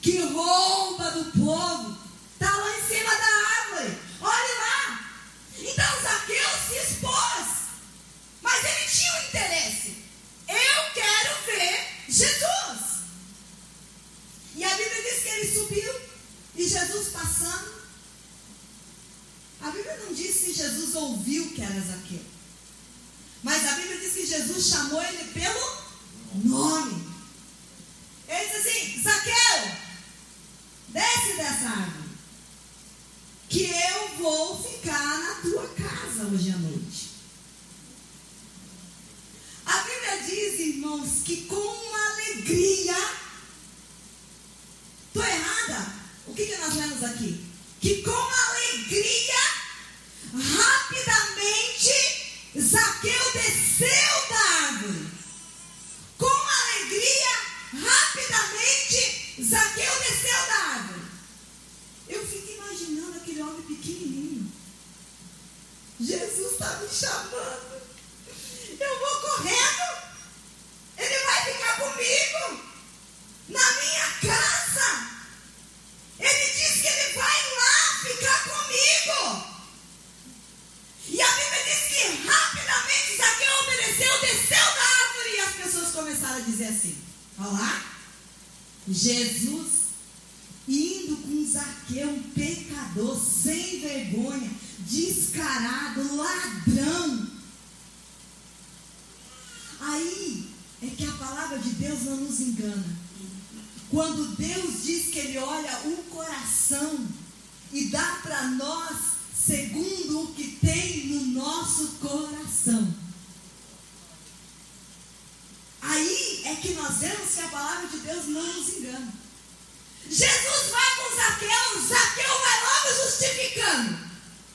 [0.00, 1.98] que rouba do povo.
[2.34, 3.98] Está lá em cima da árvore.
[4.20, 5.10] Olhe lá.
[5.58, 7.46] Então Zaqueu se expôs.
[8.40, 10.03] Mas ele tinha um interesse.
[10.48, 12.94] Eu quero ver Jesus.
[14.56, 15.92] E a Bíblia diz que ele subiu
[16.56, 17.74] e Jesus passando.
[19.60, 22.22] A Bíblia não diz se Jesus ouviu que era Zaqueu.
[23.42, 25.84] Mas a Bíblia diz que Jesus chamou ele pelo
[26.44, 27.14] nome.
[28.28, 29.76] Ele disse assim: Zaqueu,
[30.88, 32.04] desce dessa árvore.
[33.48, 37.03] Que eu vou ficar na tua casa hoje à noite.
[39.66, 42.96] A Bíblia diz, irmãos, que com alegria.
[45.06, 45.94] Estou errada?
[46.26, 47.44] O que, que nós lemos aqui?
[47.80, 49.40] Que com alegria,
[50.32, 51.92] rapidamente,
[52.58, 55.06] Zaqueu desceu da árvore.
[56.18, 57.38] Com alegria,
[57.72, 61.02] rapidamente, Zaqueu desceu da árvore.
[62.08, 64.52] Eu fico imaginando aquele homem pequenininho.
[66.00, 67.83] Jesus está me chamando.
[68.84, 70.02] Eu vou correndo.
[70.98, 72.64] Ele vai ficar comigo.
[73.48, 75.10] Na minha casa.
[76.18, 79.54] Ele disse que ele vai lá ficar comigo.
[81.08, 86.36] E a Bíblia diz que rapidamente Zaqueu obedeceu, desceu da árvore e as pessoas começaram
[86.36, 86.96] a dizer assim:
[87.38, 87.84] Olha lá,
[88.88, 89.84] Jesus
[90.68, 97.33] indo com Zaqueu, um pecador, sem vergonha, descarado, ladrão.
[99.86, 100.50] Aí
[100.82, 102.96] é que a palavra de Deus não nos engana.
[103.90, 107.06] Quando Deus diz que Ele olha o coração
[107.72, 108.96] e dá para nós
[109.34, 112.94] segundo o que tem no nosso coração.
[115.82, 119.12] Aí é que nós vemos que a palavra de Deus não nos engana.
[120.08, 123.98] Jesus vai com Zaqueu, Zaqueu vai logo justificando.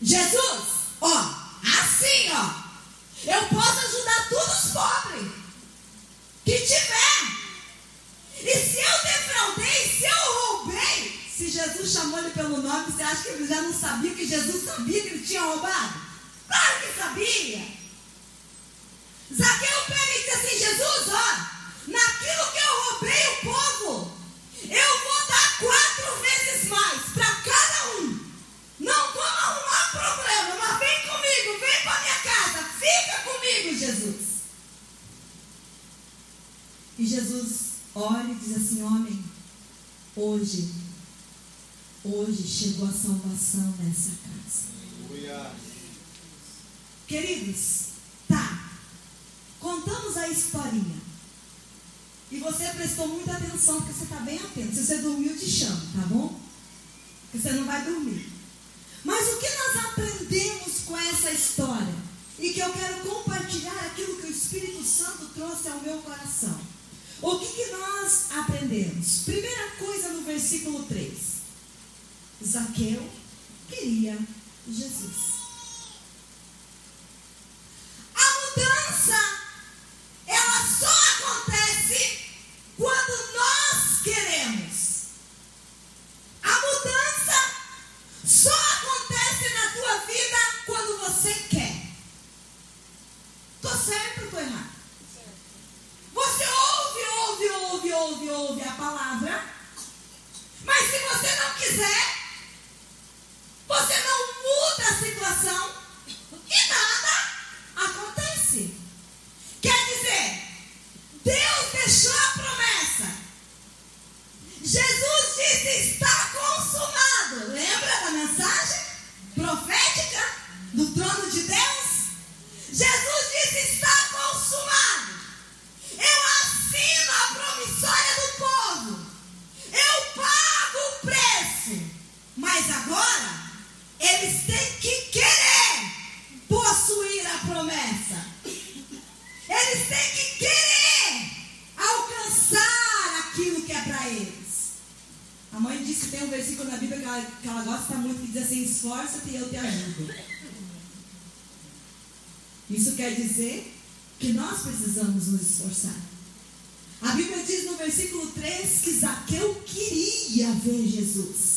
[0.02, 0.64] Jesus,
[1.02, 1.18] ó,
[1.62, 2.70] assim, ó,
[3.26, 3.79] eu posso
[11.80, 15.02] Jesus chamou ele pelo nome, você acha que ele já não sabia que Jesus sabia
[15.02, 15.94] que ele tinha roubado?
[16.48, 17.80] Claro que sabia!
[19.34, 21.38] Zaqueu pega e assim: Jesus, ó,
[21.88, 24.12] naquilo que eu roubei o povo,
[24.64, 28.20] eu vou dar quatro vezes mais para cada um.
[28.80, 34.28] Não vou arrumar problema, mas vem comigo, vem para minha casa, fica comigo, Jesus.
[36.98, 37.60] E Jesus
[37.96, 39.24] olha e diz assim: Homem,
[40.16, 40.89] hoje
[42.04, 44.70] Hoje chegou a salvação nessa casa.
[45.10, 45.52] Aleluia.
[47.06, 47.88] Queridos,
[48.26, 48.72] tá.
[49.60, 50.95] Contamos a historinha.
[52.32, 54.76] E você prestou muita atenção, porque você está bem atento.
[54.76, 56.39] Se você dormiu, te chamo, tá bom?
[57.24, 58.30] Porque você não vai dormir.
[59.04, 61.95] Mas o que nós aprendemos com essa história?
[62.38, 66.58] E que eu quero compartilhar aquilo que o Espírito Santo trouxe ao meu coração.
[67.22, 69.24] O que, que nós aprendemos?
[69.26, 71.39] Primeira coisa no versículo 3.
[72.44, 73.02] Zaqueu
[73.70, 74.18] queria
[74.68, 75.39] Jesus.
[161.20, 161.49] Sitz.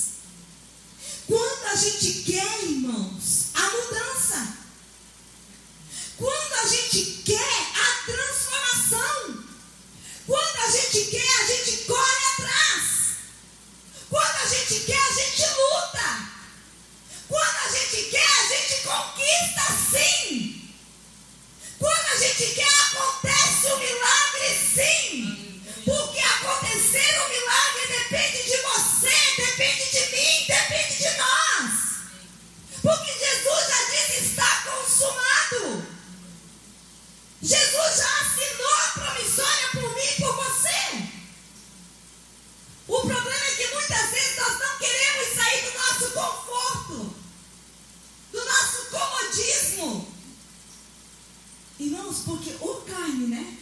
[52.12, 53.56] irmãos, porque o carne, né?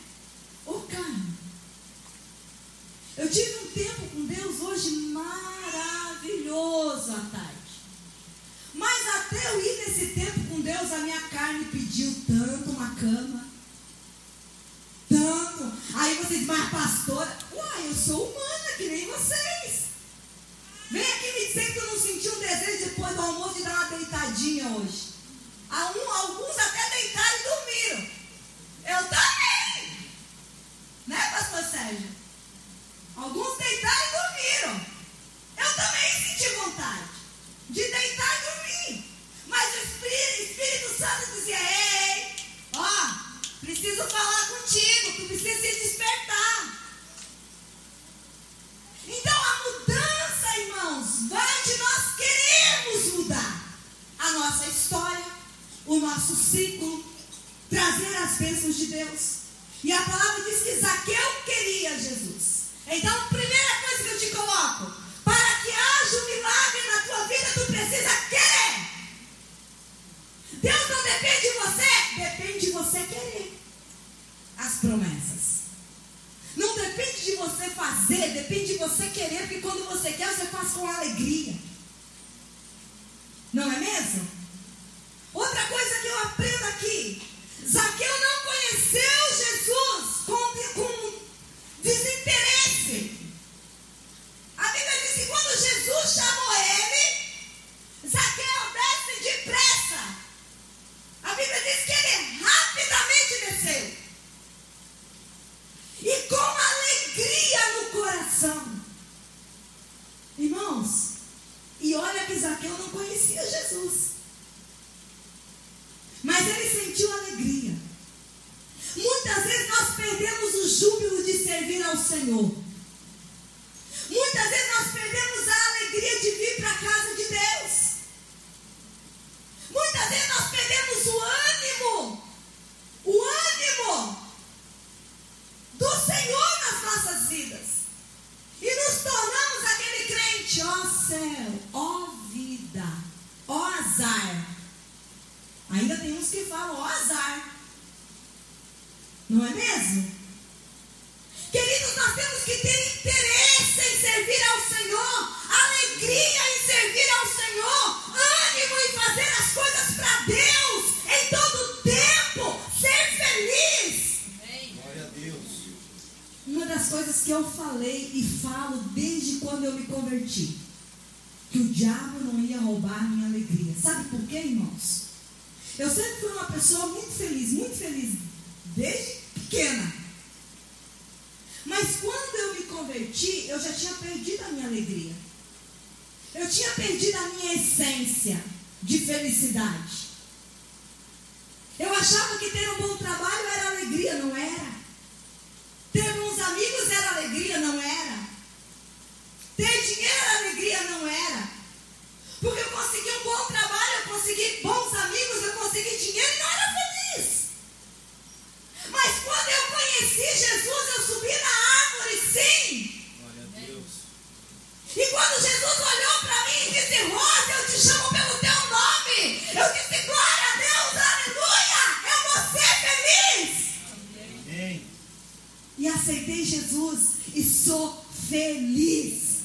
[227.70, 229.42] sou feliz.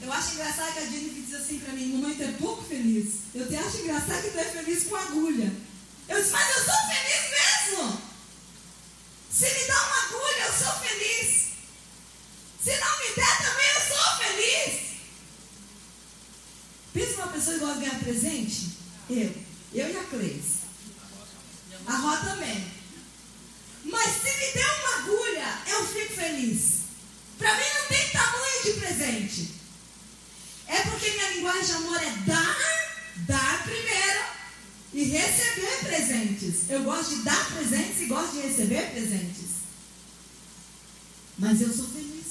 [0.00, 3.20] Eu acho engraçado que a Jennifer diz assim para mim, mamãe, tu é pouco feliz.
[3.34, 5.52] Eu te acho engraçado que tu é feliz com agulha.
[6.08, 8.02] Eu disse, mas eu sou feliz mesmo.
[9.30, 11.50] Se me dá uma agulha, eu sou feliz.
[12.64, 14.80] Se não me der também, eu sou feliz.
[16.94, 18.70] Pensa uma pessoa que gosta de ganhar presente?
[19.10, 19.34] Eu.
[41.50, 42.26] mas eu sou feliz.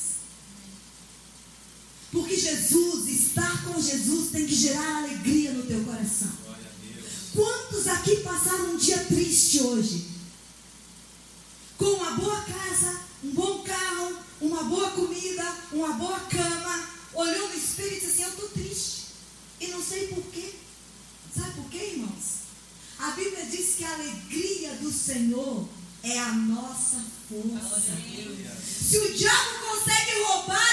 [2.09, 6.31] Porque Jesus, estar com Jesus tem que gerar alegria no teu coração.
[7.35, 10.07] Quantos aqui passaram um dia triste hoje?
[11.77, 17.55] Com uma boa casa, um bom carro, uma boa comida, uma boa cama, olhou no
[17.55, 19.01] espírito e disse assim: Eu estou triste.
[19.59, 20.53] E não sei porquê.
[21.35, 22.39] Sabe por quê, irmãos?
[22.97, 25.67] A Bíblia diz que a alegria do Senhor
[26.03, 30.68] é a nossa se o diabo consegue roubar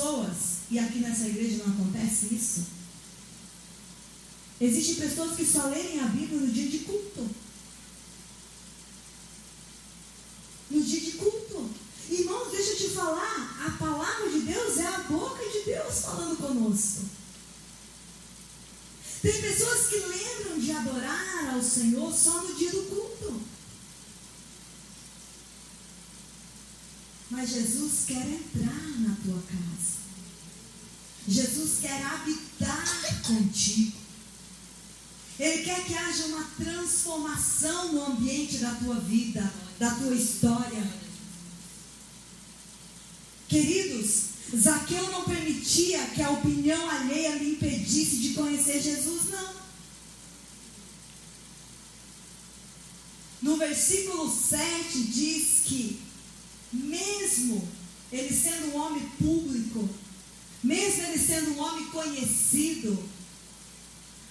[0.00, 0.36] pessoas,
[0.70, 2.66] e aqui nessa igreja não acontece isso.
[4.58, 7.28] Existem pessoas que só leem a Bíblia no dia de culto.
[10.70, 11.70] No dia de culto.
[12.08, 16.36] Irmãos, deixa eu te falar, a palavra de Deus é a boca de Deus falando
[16.36, 17.02] conosco.
[19.22, 23.09] Tem pessoas que lembram de adorar ao Senhor só no dia do culto.
[27.30, 30.00] Mas Jesus quer entrar na tua casa.
[31.28, 33.98] Jesus quer habitar contigo.
[35.38, 40.84] Ele quer que haja uma transformação no ambiente da tua vida, da tua história.
[43.48, 49.54] Queridos, Zaqueu não permitia que a opinião alheia lhe impedisse de conhecer Jesus, não.
[53.40, 56.00] No versículo 7 diz que,
[56.72, 57.68] mesmo
[58.12, 59.88] ele sendo um homem público,
[60.62, 63.02] mesmo ele sendo um homem conhecido,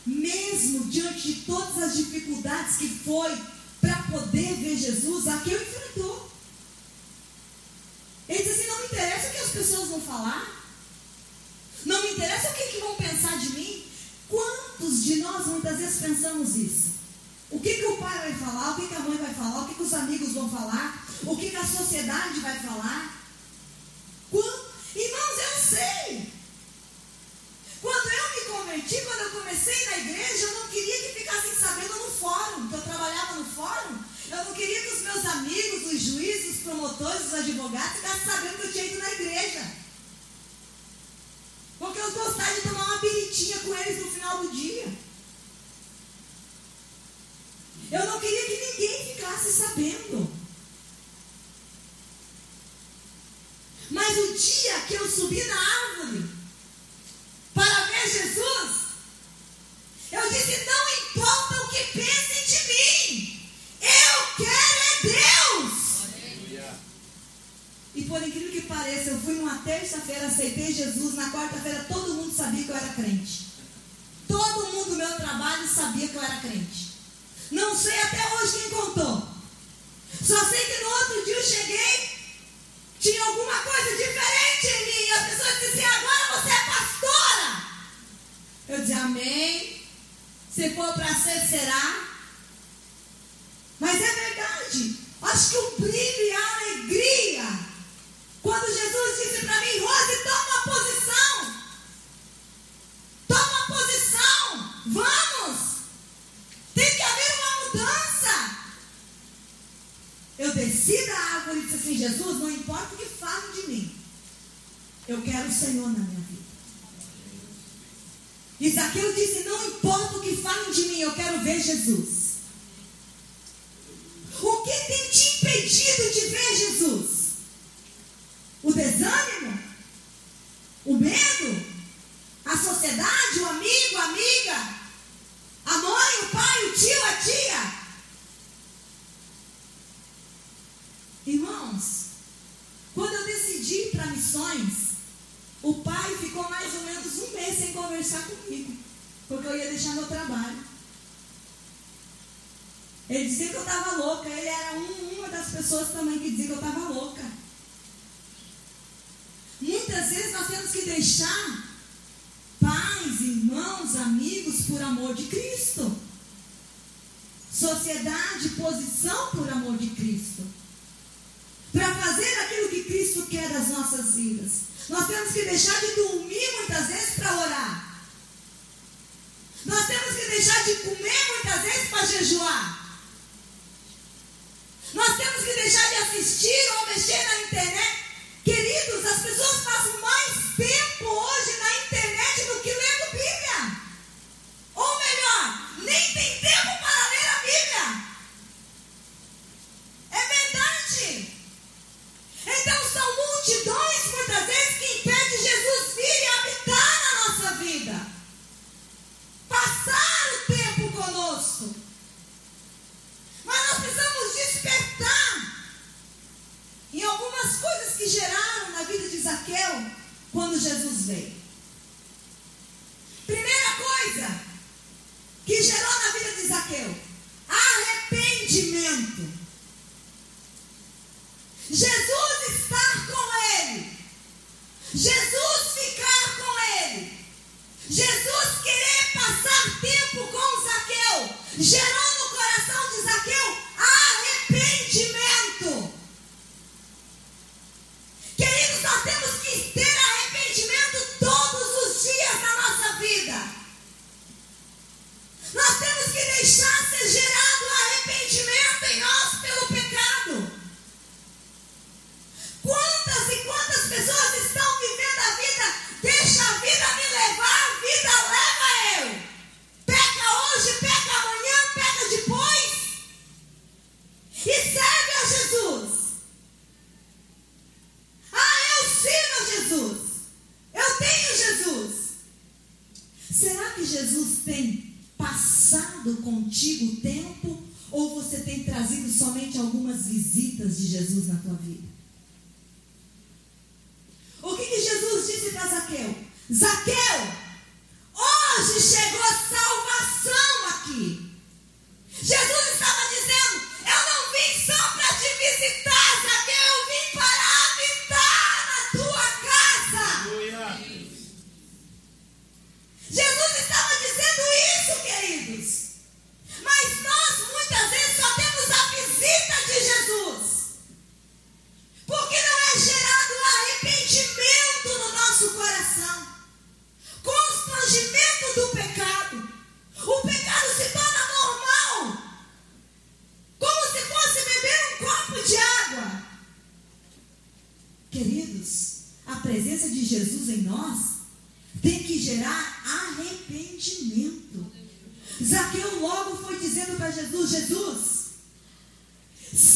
[0.06, 3.38] mesmo diante de todas as dificuldades que foi
[3.82, 6.30] para poder ver Jesus, Zaqueu enfrentou.
[8.28, 10.66] Ele disse assim: não me interessa o que as pessoas vão falar,
[11.86, 13.86] não me interessa o que, que vão pensar de mim.
[14.28, 16.90] Quantos de nós muitas vezes pensamos isso?
[17.49, 19.68] O que, que o pai vai falar, o que, que a mãe vai falar, o
[19.68, 23.20] que, que os amigos vão falar, o que, que a sociedade vai falar?
[24.32, 24.70] Quanto?
[24.96, 26.34] Irmãos, eu sei.
[27.82, 31.96] Quando eu me converti, quando eu comecei na igreja, eu não queria que ficassem sabendo
[31.96, 34.00] no fórum, que eu trabalhava no fórum.
[34.30, 38.58] Eu não queria que os meus amigos, os juízes, os promotores, os advogados ficassem sabendo
[38.58, 39.72] que eu tinha ido na igreja.
[41.78, 44.94] Porque eu gostava de tomar uma biritinha com eles no final do dia.
[47.91, 50.39] Eu não queria que ninguém ficasse sabendo.
[53.90, 56.30] Mas o dia que eu subi na árvore
[57.53, 58.72] para ver Jesus,
[60.11, 63.49] eu disse: não importa o que pensem de mim,
[63.82, 65.90] eu quero é Deus.
[67.95, 72.36] E por incrível que pareça, eu fui numa terça-feira, aceitei Jesus, na quarta-feira todo mundo
[72.36, 73.48] sabia que eu era crente.
[74.28, 76.94] Todo mundo do meu trabalho sabia que eu era crente.
[77.52, 79.28] Não sei até hoje quem contou.
[80.24, 82.19] Só sei que no outro dia eu cheguei,
[83.00, 85.12] tinha alguma coisa diferente em mim.
[85.12, 87.64] As pessoas diziam, agora você é pastora.
[88.68, 89.88] Eu dizia, amém.
[90.54, 92.08] Se for para ser, será.
[93.80, 95.00] Mas é verdade.
[95.22, 97.60] Acho que o brilho e a alegria.
[98.42, 101.56] Quando Jesus disse para mim, Rose, toma uma posição.
[103.28, 104.74] Toma uma posição.
[104.88, 105.59] Vamos.
[110.40, 113.95] Eu desci da árvore e disse assim: Jesus, não importa o que falem de mim,
[115.06, 116.44] eu quero o Senhor na minha vida.
[118.57, 122.30] E Zaqueu disse: Não importa o que falem de mim, eu quero ver Jesus.
[124.41, 127.10] O que tem te impedido de ver Jesus?
[128.64, 129.60] O desânimo?
[130.86, 131.66] O medo?
[132.45, 133.40] A sociedade?
[133.40, 133.98] O amigo?
[133.98, 134.76] A amiga?
[135.66, 136.24] A mãe?
[136.24, 136.66] O pai?
[136.66, 137.03] O tio?
[137.03, 137.80] A tia?
[141.30, 142.06] Irmãos,
[142.95, 144.90] quando eu decidi ir para missões,
[145.61, 148.76] o pai ficou mais ou menos um mês sem conversar comigo,
[149.30, 150.58] porque eu ia deixar meu trabalho.
[153.08, 156.48] Ele dizia que eu estava louca, ele era um, uma das pessoas também que dizia
[156.48, 157.24] que eu estava louca.
[159.62, 161.70] Muitas vezes nós temos que deixar
[162.60, 165.96] pais, irmãos, amigos por amor de Cristo.
[167.52, 170.60] Sociedade, posição por amor de Cristo
[171.72, 174.52] para fazer aquilo que Cristo quer das nossas vidas.
[174.90, 176.09] Nós temos que deixar de dormir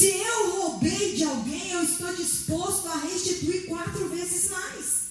[0.03, 5.02] Se eu roubei de alguém, eu estou disposto a restituir quatro vezes mais.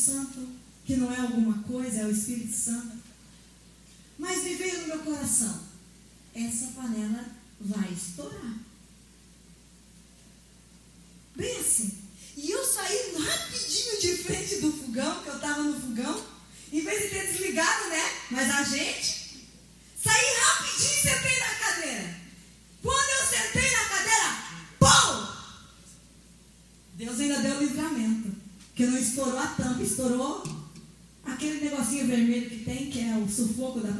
[0.00, 0.40] Santo,
[0.84, 2.89] que não é alguma coisa, é o Espírito Santo.
[33.40, 33.92] sufoco da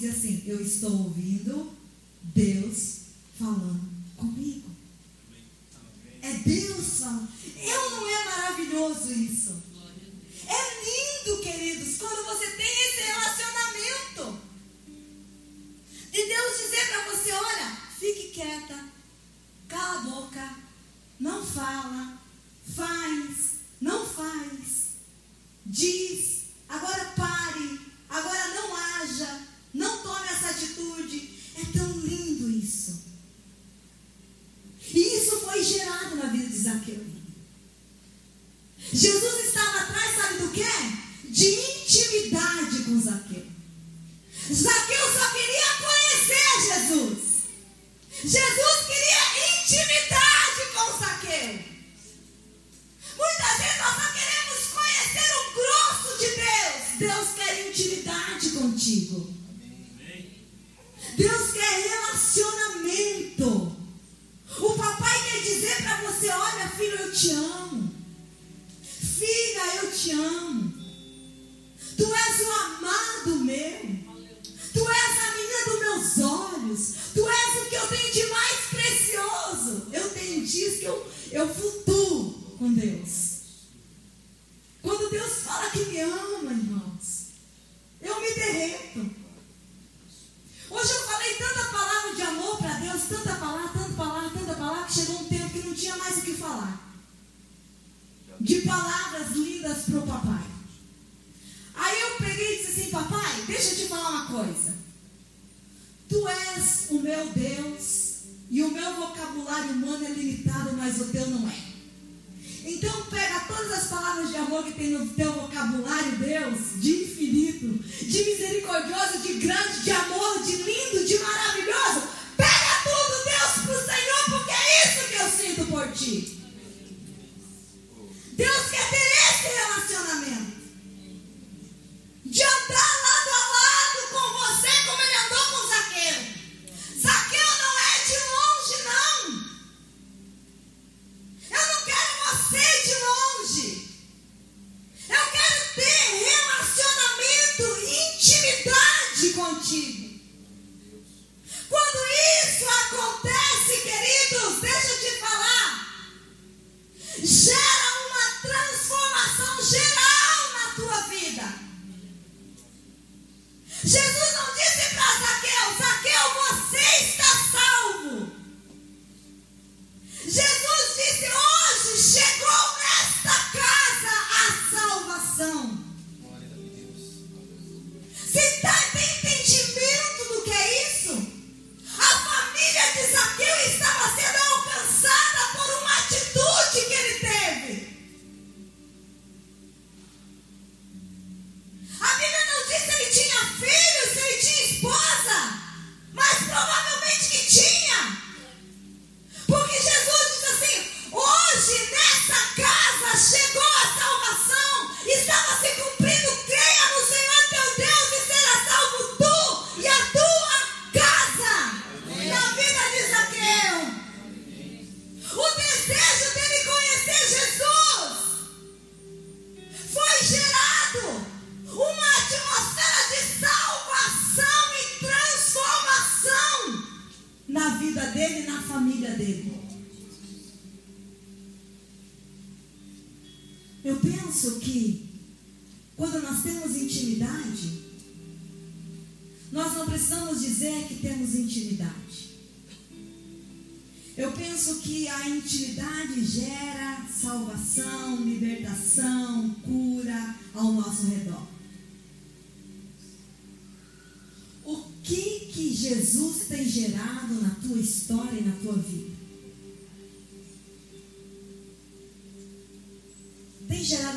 [0.00, 1.09] dizer assim: Eu estou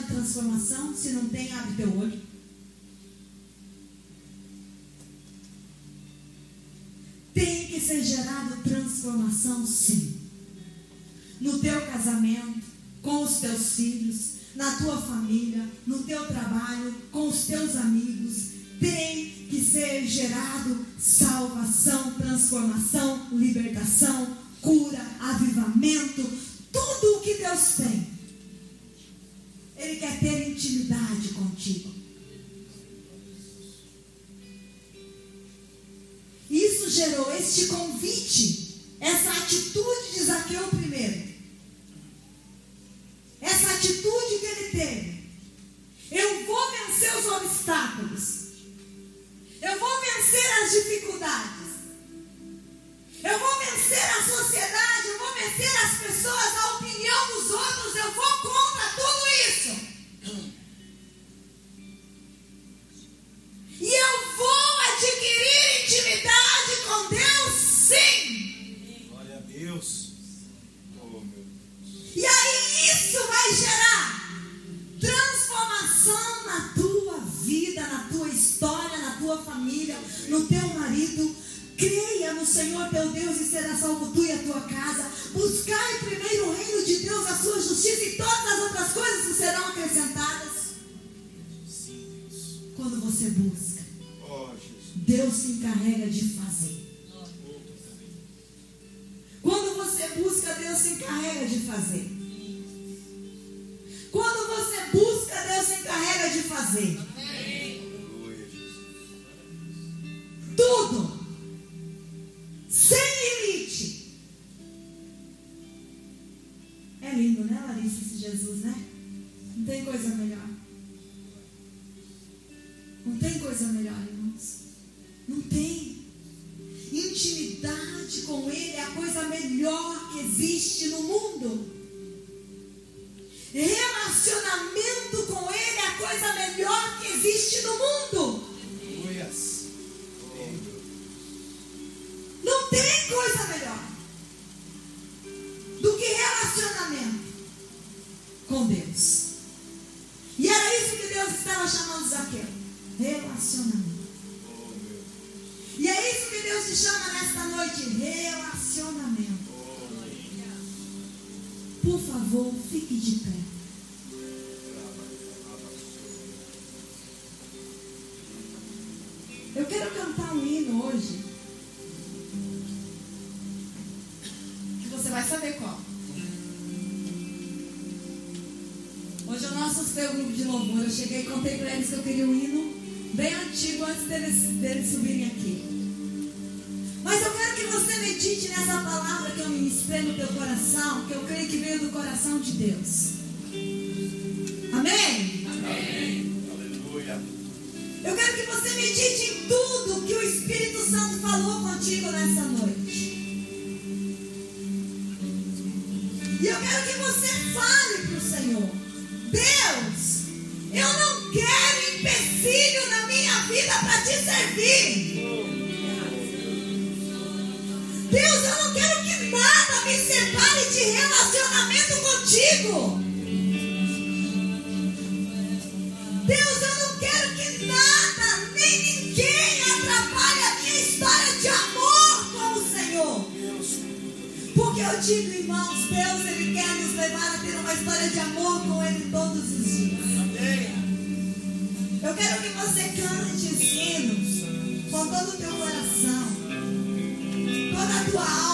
[0.04, 0.96] Gerado transformação?
[0.96, 2.22] Se não tem, abre teu olho.
[7.34, 10.20] Tem que ser gerado transformação, sim.
[11.40, 12.64] No teu casamento,
[13.02, 18.52] com os teus filhos, na tua família, no teu trabalho, com os teus amigos.
[18.80, 26.24] Tem que ser gerado salvação, transformação, libertação, cura, avivamento,
[26.72, 28.14] tudo o que Deus tem.
[29.84, 31.94] Ele quer ter intimidade contigo.
[36.50, 41.34] Isso gerou este convite, essa atitude de Zaqueu primeiro.
[43.40, 45.24] Essa atitude que ele teve.
[46.12, 48.24] Eu vou vencer os obstáculos.
[49.62, 51.64] Eu vou vencer as dificuldades.
[53.24, 58.12] Eu vou vencer a sociedade, eu vou vencer as pessoas, a opinião dos outros, eu
[58.12, 59.03] vou contra tudo
[73.14, 74.24] isso vai gerar
[75.00, 79.96] transformação na tua vida, na tua história, na tua família,
[80.30, 81.36] no teu marido.
[81.78, 85.12] Creia no Senhor teu Deus e será salvo tu e a tua casa.
[85.32, 89.68] Buscai primeiro o reino de Deus, a sua justiça e todas as outras coisas serão
[89.68, 90.54] acrescentadas.
[92.76, 93.84] Quando você busca.
[94.96, 96.84] Deus se encarrega de fazer.
[99.42, 102.13] Quando você busca, Deus se encarrega de fazer.
[104.14, 107.00] Quando você busca, Deus se encarrega de fazer.
[110.56, 111.26] Tudo.
[112.70, 113.00] Sem
[113.42, 114.20] limite.
[117.02, 118.86] É lindo, né, Larissa, esse Jesus, né?
[119.58, 120.48] Não tem coisa melhor.
[123.08, 124.60] Não tem coisa melhor, irmãos.
[125.28, 126.04] Não tem.
[126.92, 131.83] Intimidade com Ele é a coisa melhor que existe no mundo.
[133.54, 138.44] Relacionamento com Ele é a coisa melhor que existe no mundo.
[142.44, 143.80] Não tem coisa melhor
[145.82, 147.24] do que relacionamento
[148.48, 149.24] com Deus.
[150.40, 152.46] E era isso que Deus estava chamando Zaqueu.
[153.00, 153.84] Relacionamento.
[155.78, 157.84] E é isso que Deus te chama nesta noite.
[157.84, 158.63] Relacionamento.
[162.34, 163.30] Favor, fique de pé.
[169.56, 171.24] Eu quero cantar um hino hoje.
[174.82, 175.80] Que você vai saber qual.
[179.28, 180.84] Hoje eu não assustei o grupo de louvor.
[180.84, 182.74] Eu cheguei e contei para eles que eu queria um hino
[183.14, 185.64] bem antigo antes deles, deles subirem aqui.
[187.04, 189.23] Mas eu quero que você medite nessa palavra
[189.92, 193.14] no teu coração, que eu creio que veio do coração de Deus.
[194.72, 195.48] Amém?
[196.52, 197.22] Aleluia.
[198.04, 203.14] Eu quero que você medite em tudo que o Espírito Santo falou contigo nessa noite.
[206.42, 207.83] E eu quero que você fale
[235.06, 239.10] digo, irmãos, Deus, Ele quer nos levar a ter uma história de amor com Ele
[239.12, 240.00] todos os dias.
[242.02, 244.44] Eu quero que você cante esses hinos
[244.90, 246.24] com todo o teu coração,
[247.74, 248.53] toda a tua alma,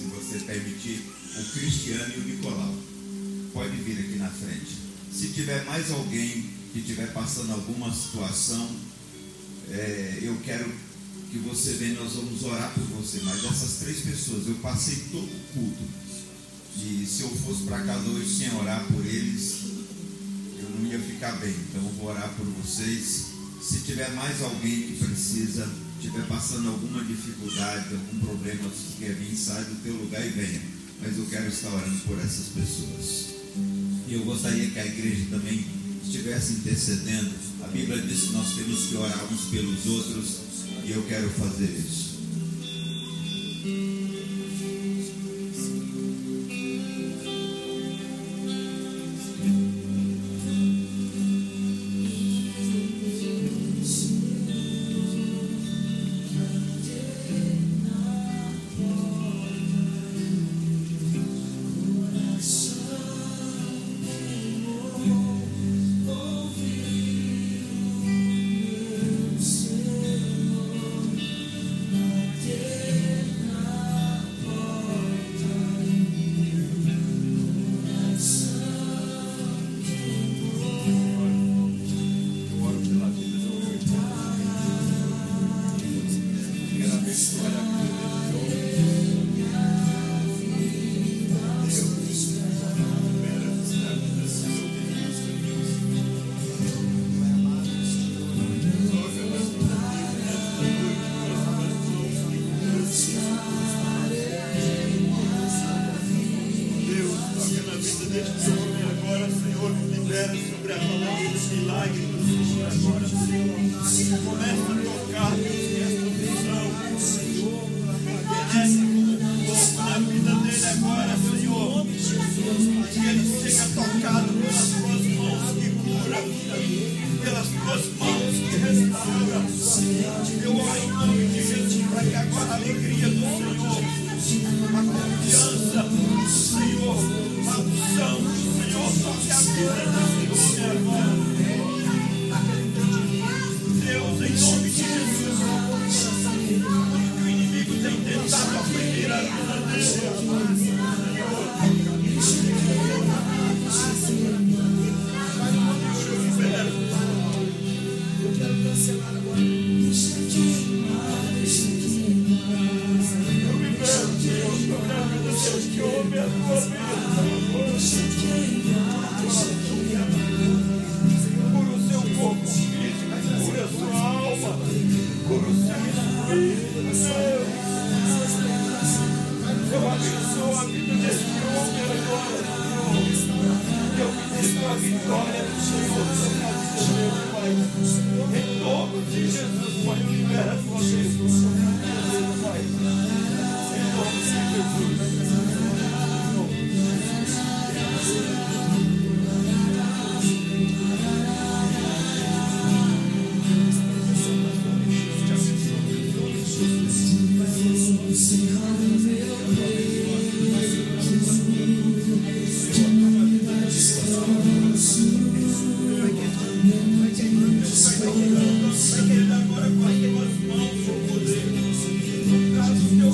[0.00, 1.04] se você permitir,
[1.36, 2.74] o Cristiano e o Nicolau.
[3.52, 4.78] Pode vir aqui na frente.
[5.12, 8.70] Se tiver mais alguém que estiver passando alguma situação,
[9.68, 10.72] é, eu quero
[11.30, 13.20] que você venha, nós vamos orar por você.
[13.24, 15.82] Mas essas três pessoas, eu passei todo o culto.
[16.76, 19.56] E se eu fosse para casa hoje sem orar por eles,
[20.58, 21.54] eu não ia ficar bem.
[21.68, 23.26] Então eu vou orar por vocês.
[23.60, 25.68] Se tiver mais alguém que precisa
[26.00, 30.62] estiver passando alguma dificuldade, algum problema, você quer vir, sai do teu lugar e venha.
[31.02, 33.26] Mas eu quero estar orando por essas pessoas.
[34.08, 35.64] E eu gostaria que a igreja também
[36.02, 37.30] estivesse intercedendo.
[37.62, 40.40] A Bíblia diz que nós temos que orar uns pelos outros.
[40.84, 42.10] E eu quero fazer isso.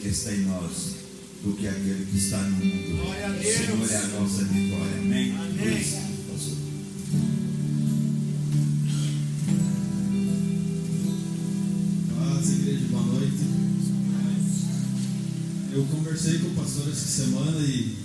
[0.00, 0.94] que está em nós
[1.42, 3.02] do que aquele que está no mundo.
[3.02, 3.42] Glória a O.
[3.42, 4.98] Senhor é a nossa vitória.
[4.98, 5.36] Amém?
[5.36, 5.74] Amém.
[5.74, 5.94] Luiz,
[6.30, 6.56] pastor.
[12.16, 13.50] Paz, igreja, boa noite.
[15.72, 17.96] Eu conversei com o pastor essa semana e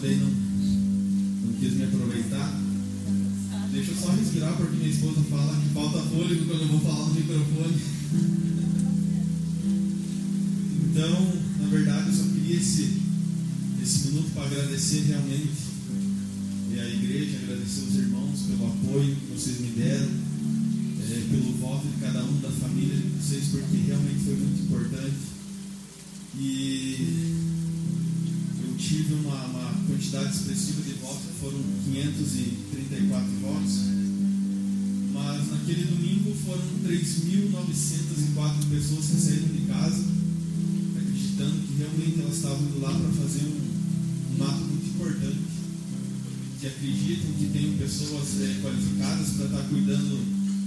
[0.00, 2.58] também não, não quis me aproveitar.
[3.70, 7.06] Deixa eu só respirar porque minha esposa fala que falta fôlego quando eu vou falar
[7.06, 7.76] no microfone.
[10.90, 13.02] Então, na verdade, eu só queria esse,
[13.82, 15.29] esse minuto para agradecer realmente
[35.70, 40.04] naquele domingo foram 3.904 pessoas que saíram de casa
[40.98, 45.38] acreditando que realmente elas estavam indo lá para fazer um, um ato muito importante,
[46.60, 50.18] que acreditam que tem pessoas eh, qualificadas para estar cuidando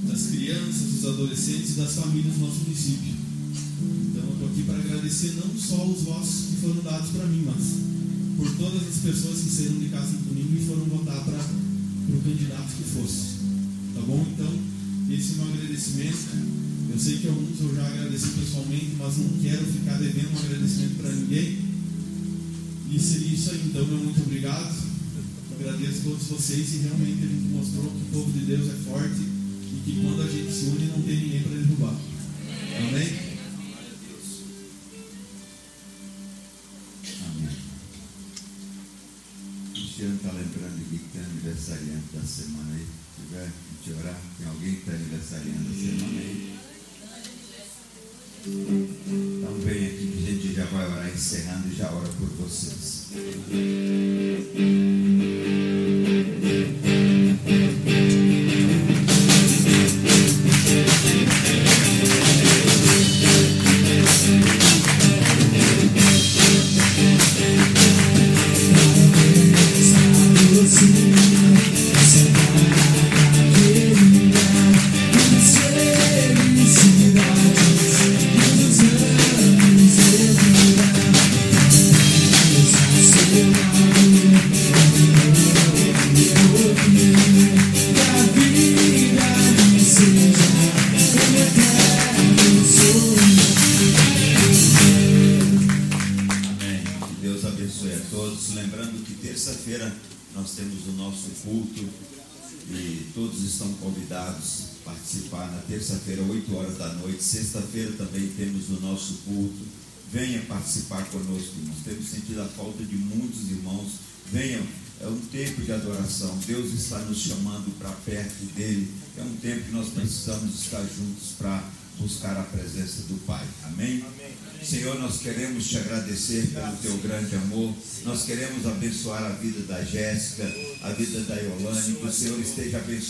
[0.07, 3.13] das crianças, dos adolescentes e das famílias do nosso município.
[4.09, 7.43] Então eu estou aqui para agradecer não só os votos que foram dados para mim,
[7.45, 7.75] mas
[8.37, 12.21] por todas as pessoas que saíram de casa no domingo e foram votar para o
[12.21, 13.33] candidato que fosse.
[13.93, 14.25] Tá bom?
[14.33, 14.72] Então,
[15.15, 16.63] esse é meu agradecimento.
[16.91, 20.95] Eu sei que alguns eu já agradeci pessoalmente, mas não quero ficar devendo um agradecimento
[20.97, 21.57] para ninguém.
[22.91, 23.61] E seria isso aí.
[23.65, 24.93] Então, meu muito obrigado.
[25.59, 28.89] Agradeço a todos vocês e realmente a gente mostrou que o povo de Deus é
[28.89, 31.95] forte e que quando a gente se une não tem ninguém para derrubar.
[32.77, 33.32] Amém.
[42.13, 42.85] Da semana aí.
[43.15, 44.21] Se tiver, a gente orar.
[44.37, 46.59] Tem alguém que está aniversariando da semana aí?
[48.45, 52.82] Então vem aqui que a gente já vai orar encerrando e já ora por vocês.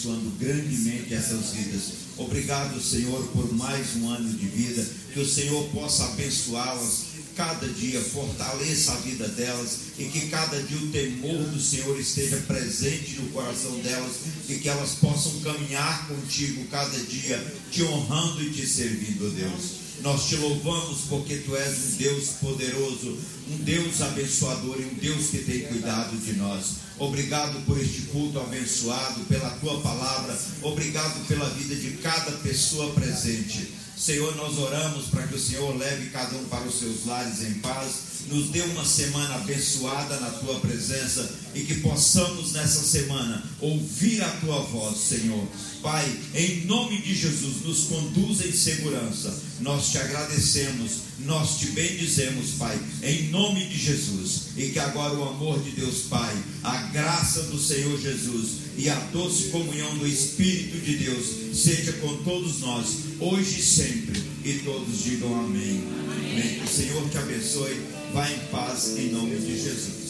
[0.04, 1.84] Abençoando grandemente essas vidas.
[2.18, 4.86] Obrigado, Senhor, por mais um ano de vida.
[5.14, 10.78] Que o Senhor possa abençoá-las cada dia, fortaleça a vida delas e que cada dia
[10.78, 14.12] o temor do Senhor esteja presente no coração delas
[14.48, 19.83] e que elas possam caminhar contigo cada dia, te honrando e te servindo, Deus.
[20.04, 23.18] Nós te louvamos porque tu és um Deus poderoso,
[23.50, 26.74] um Deus abençoador e um Deus que tem cuidado de nós.
[27.00, 30.38] Obrigado por este culto abençoado, pela tua palavra.
[30.62, 33.72] Obrigado pela vida de cada pessoa presente.
[33.96, 37.54] Senhor, nós oramos para que o Senhor leve cada um para os seus lares em
[37.60, 37.94] paz.
[38.30, 44.30] Nos dê uma semana abençoada na tua presença e que possamos nessa semana ouvir a
[44.30, 45.48] tua voz, Senhor.
[45.84, 49.38] Pai, em nome de Jesus, nos conduza em segurança.
[49.60, 54.44] Nós te agradecemos, nós te bendizemos, Pai, em nome de Jesus.
[54.56, 58.96] E que agora o amor de Deus, Pai, a graça do Senhor Jesus e a
[59.12, 62.88] doce comunhão do Espírito de Deus seja com todos nós,
[63.20, 64.24] hoje e sempre.
[64.46, 65.84] E todos digam amém.
[66.10, 66.60] amém.
[66.60, 68.03] Que o Senhor te abençoe.
[68.14, 70.03] Vá em paz em nome de Jesus.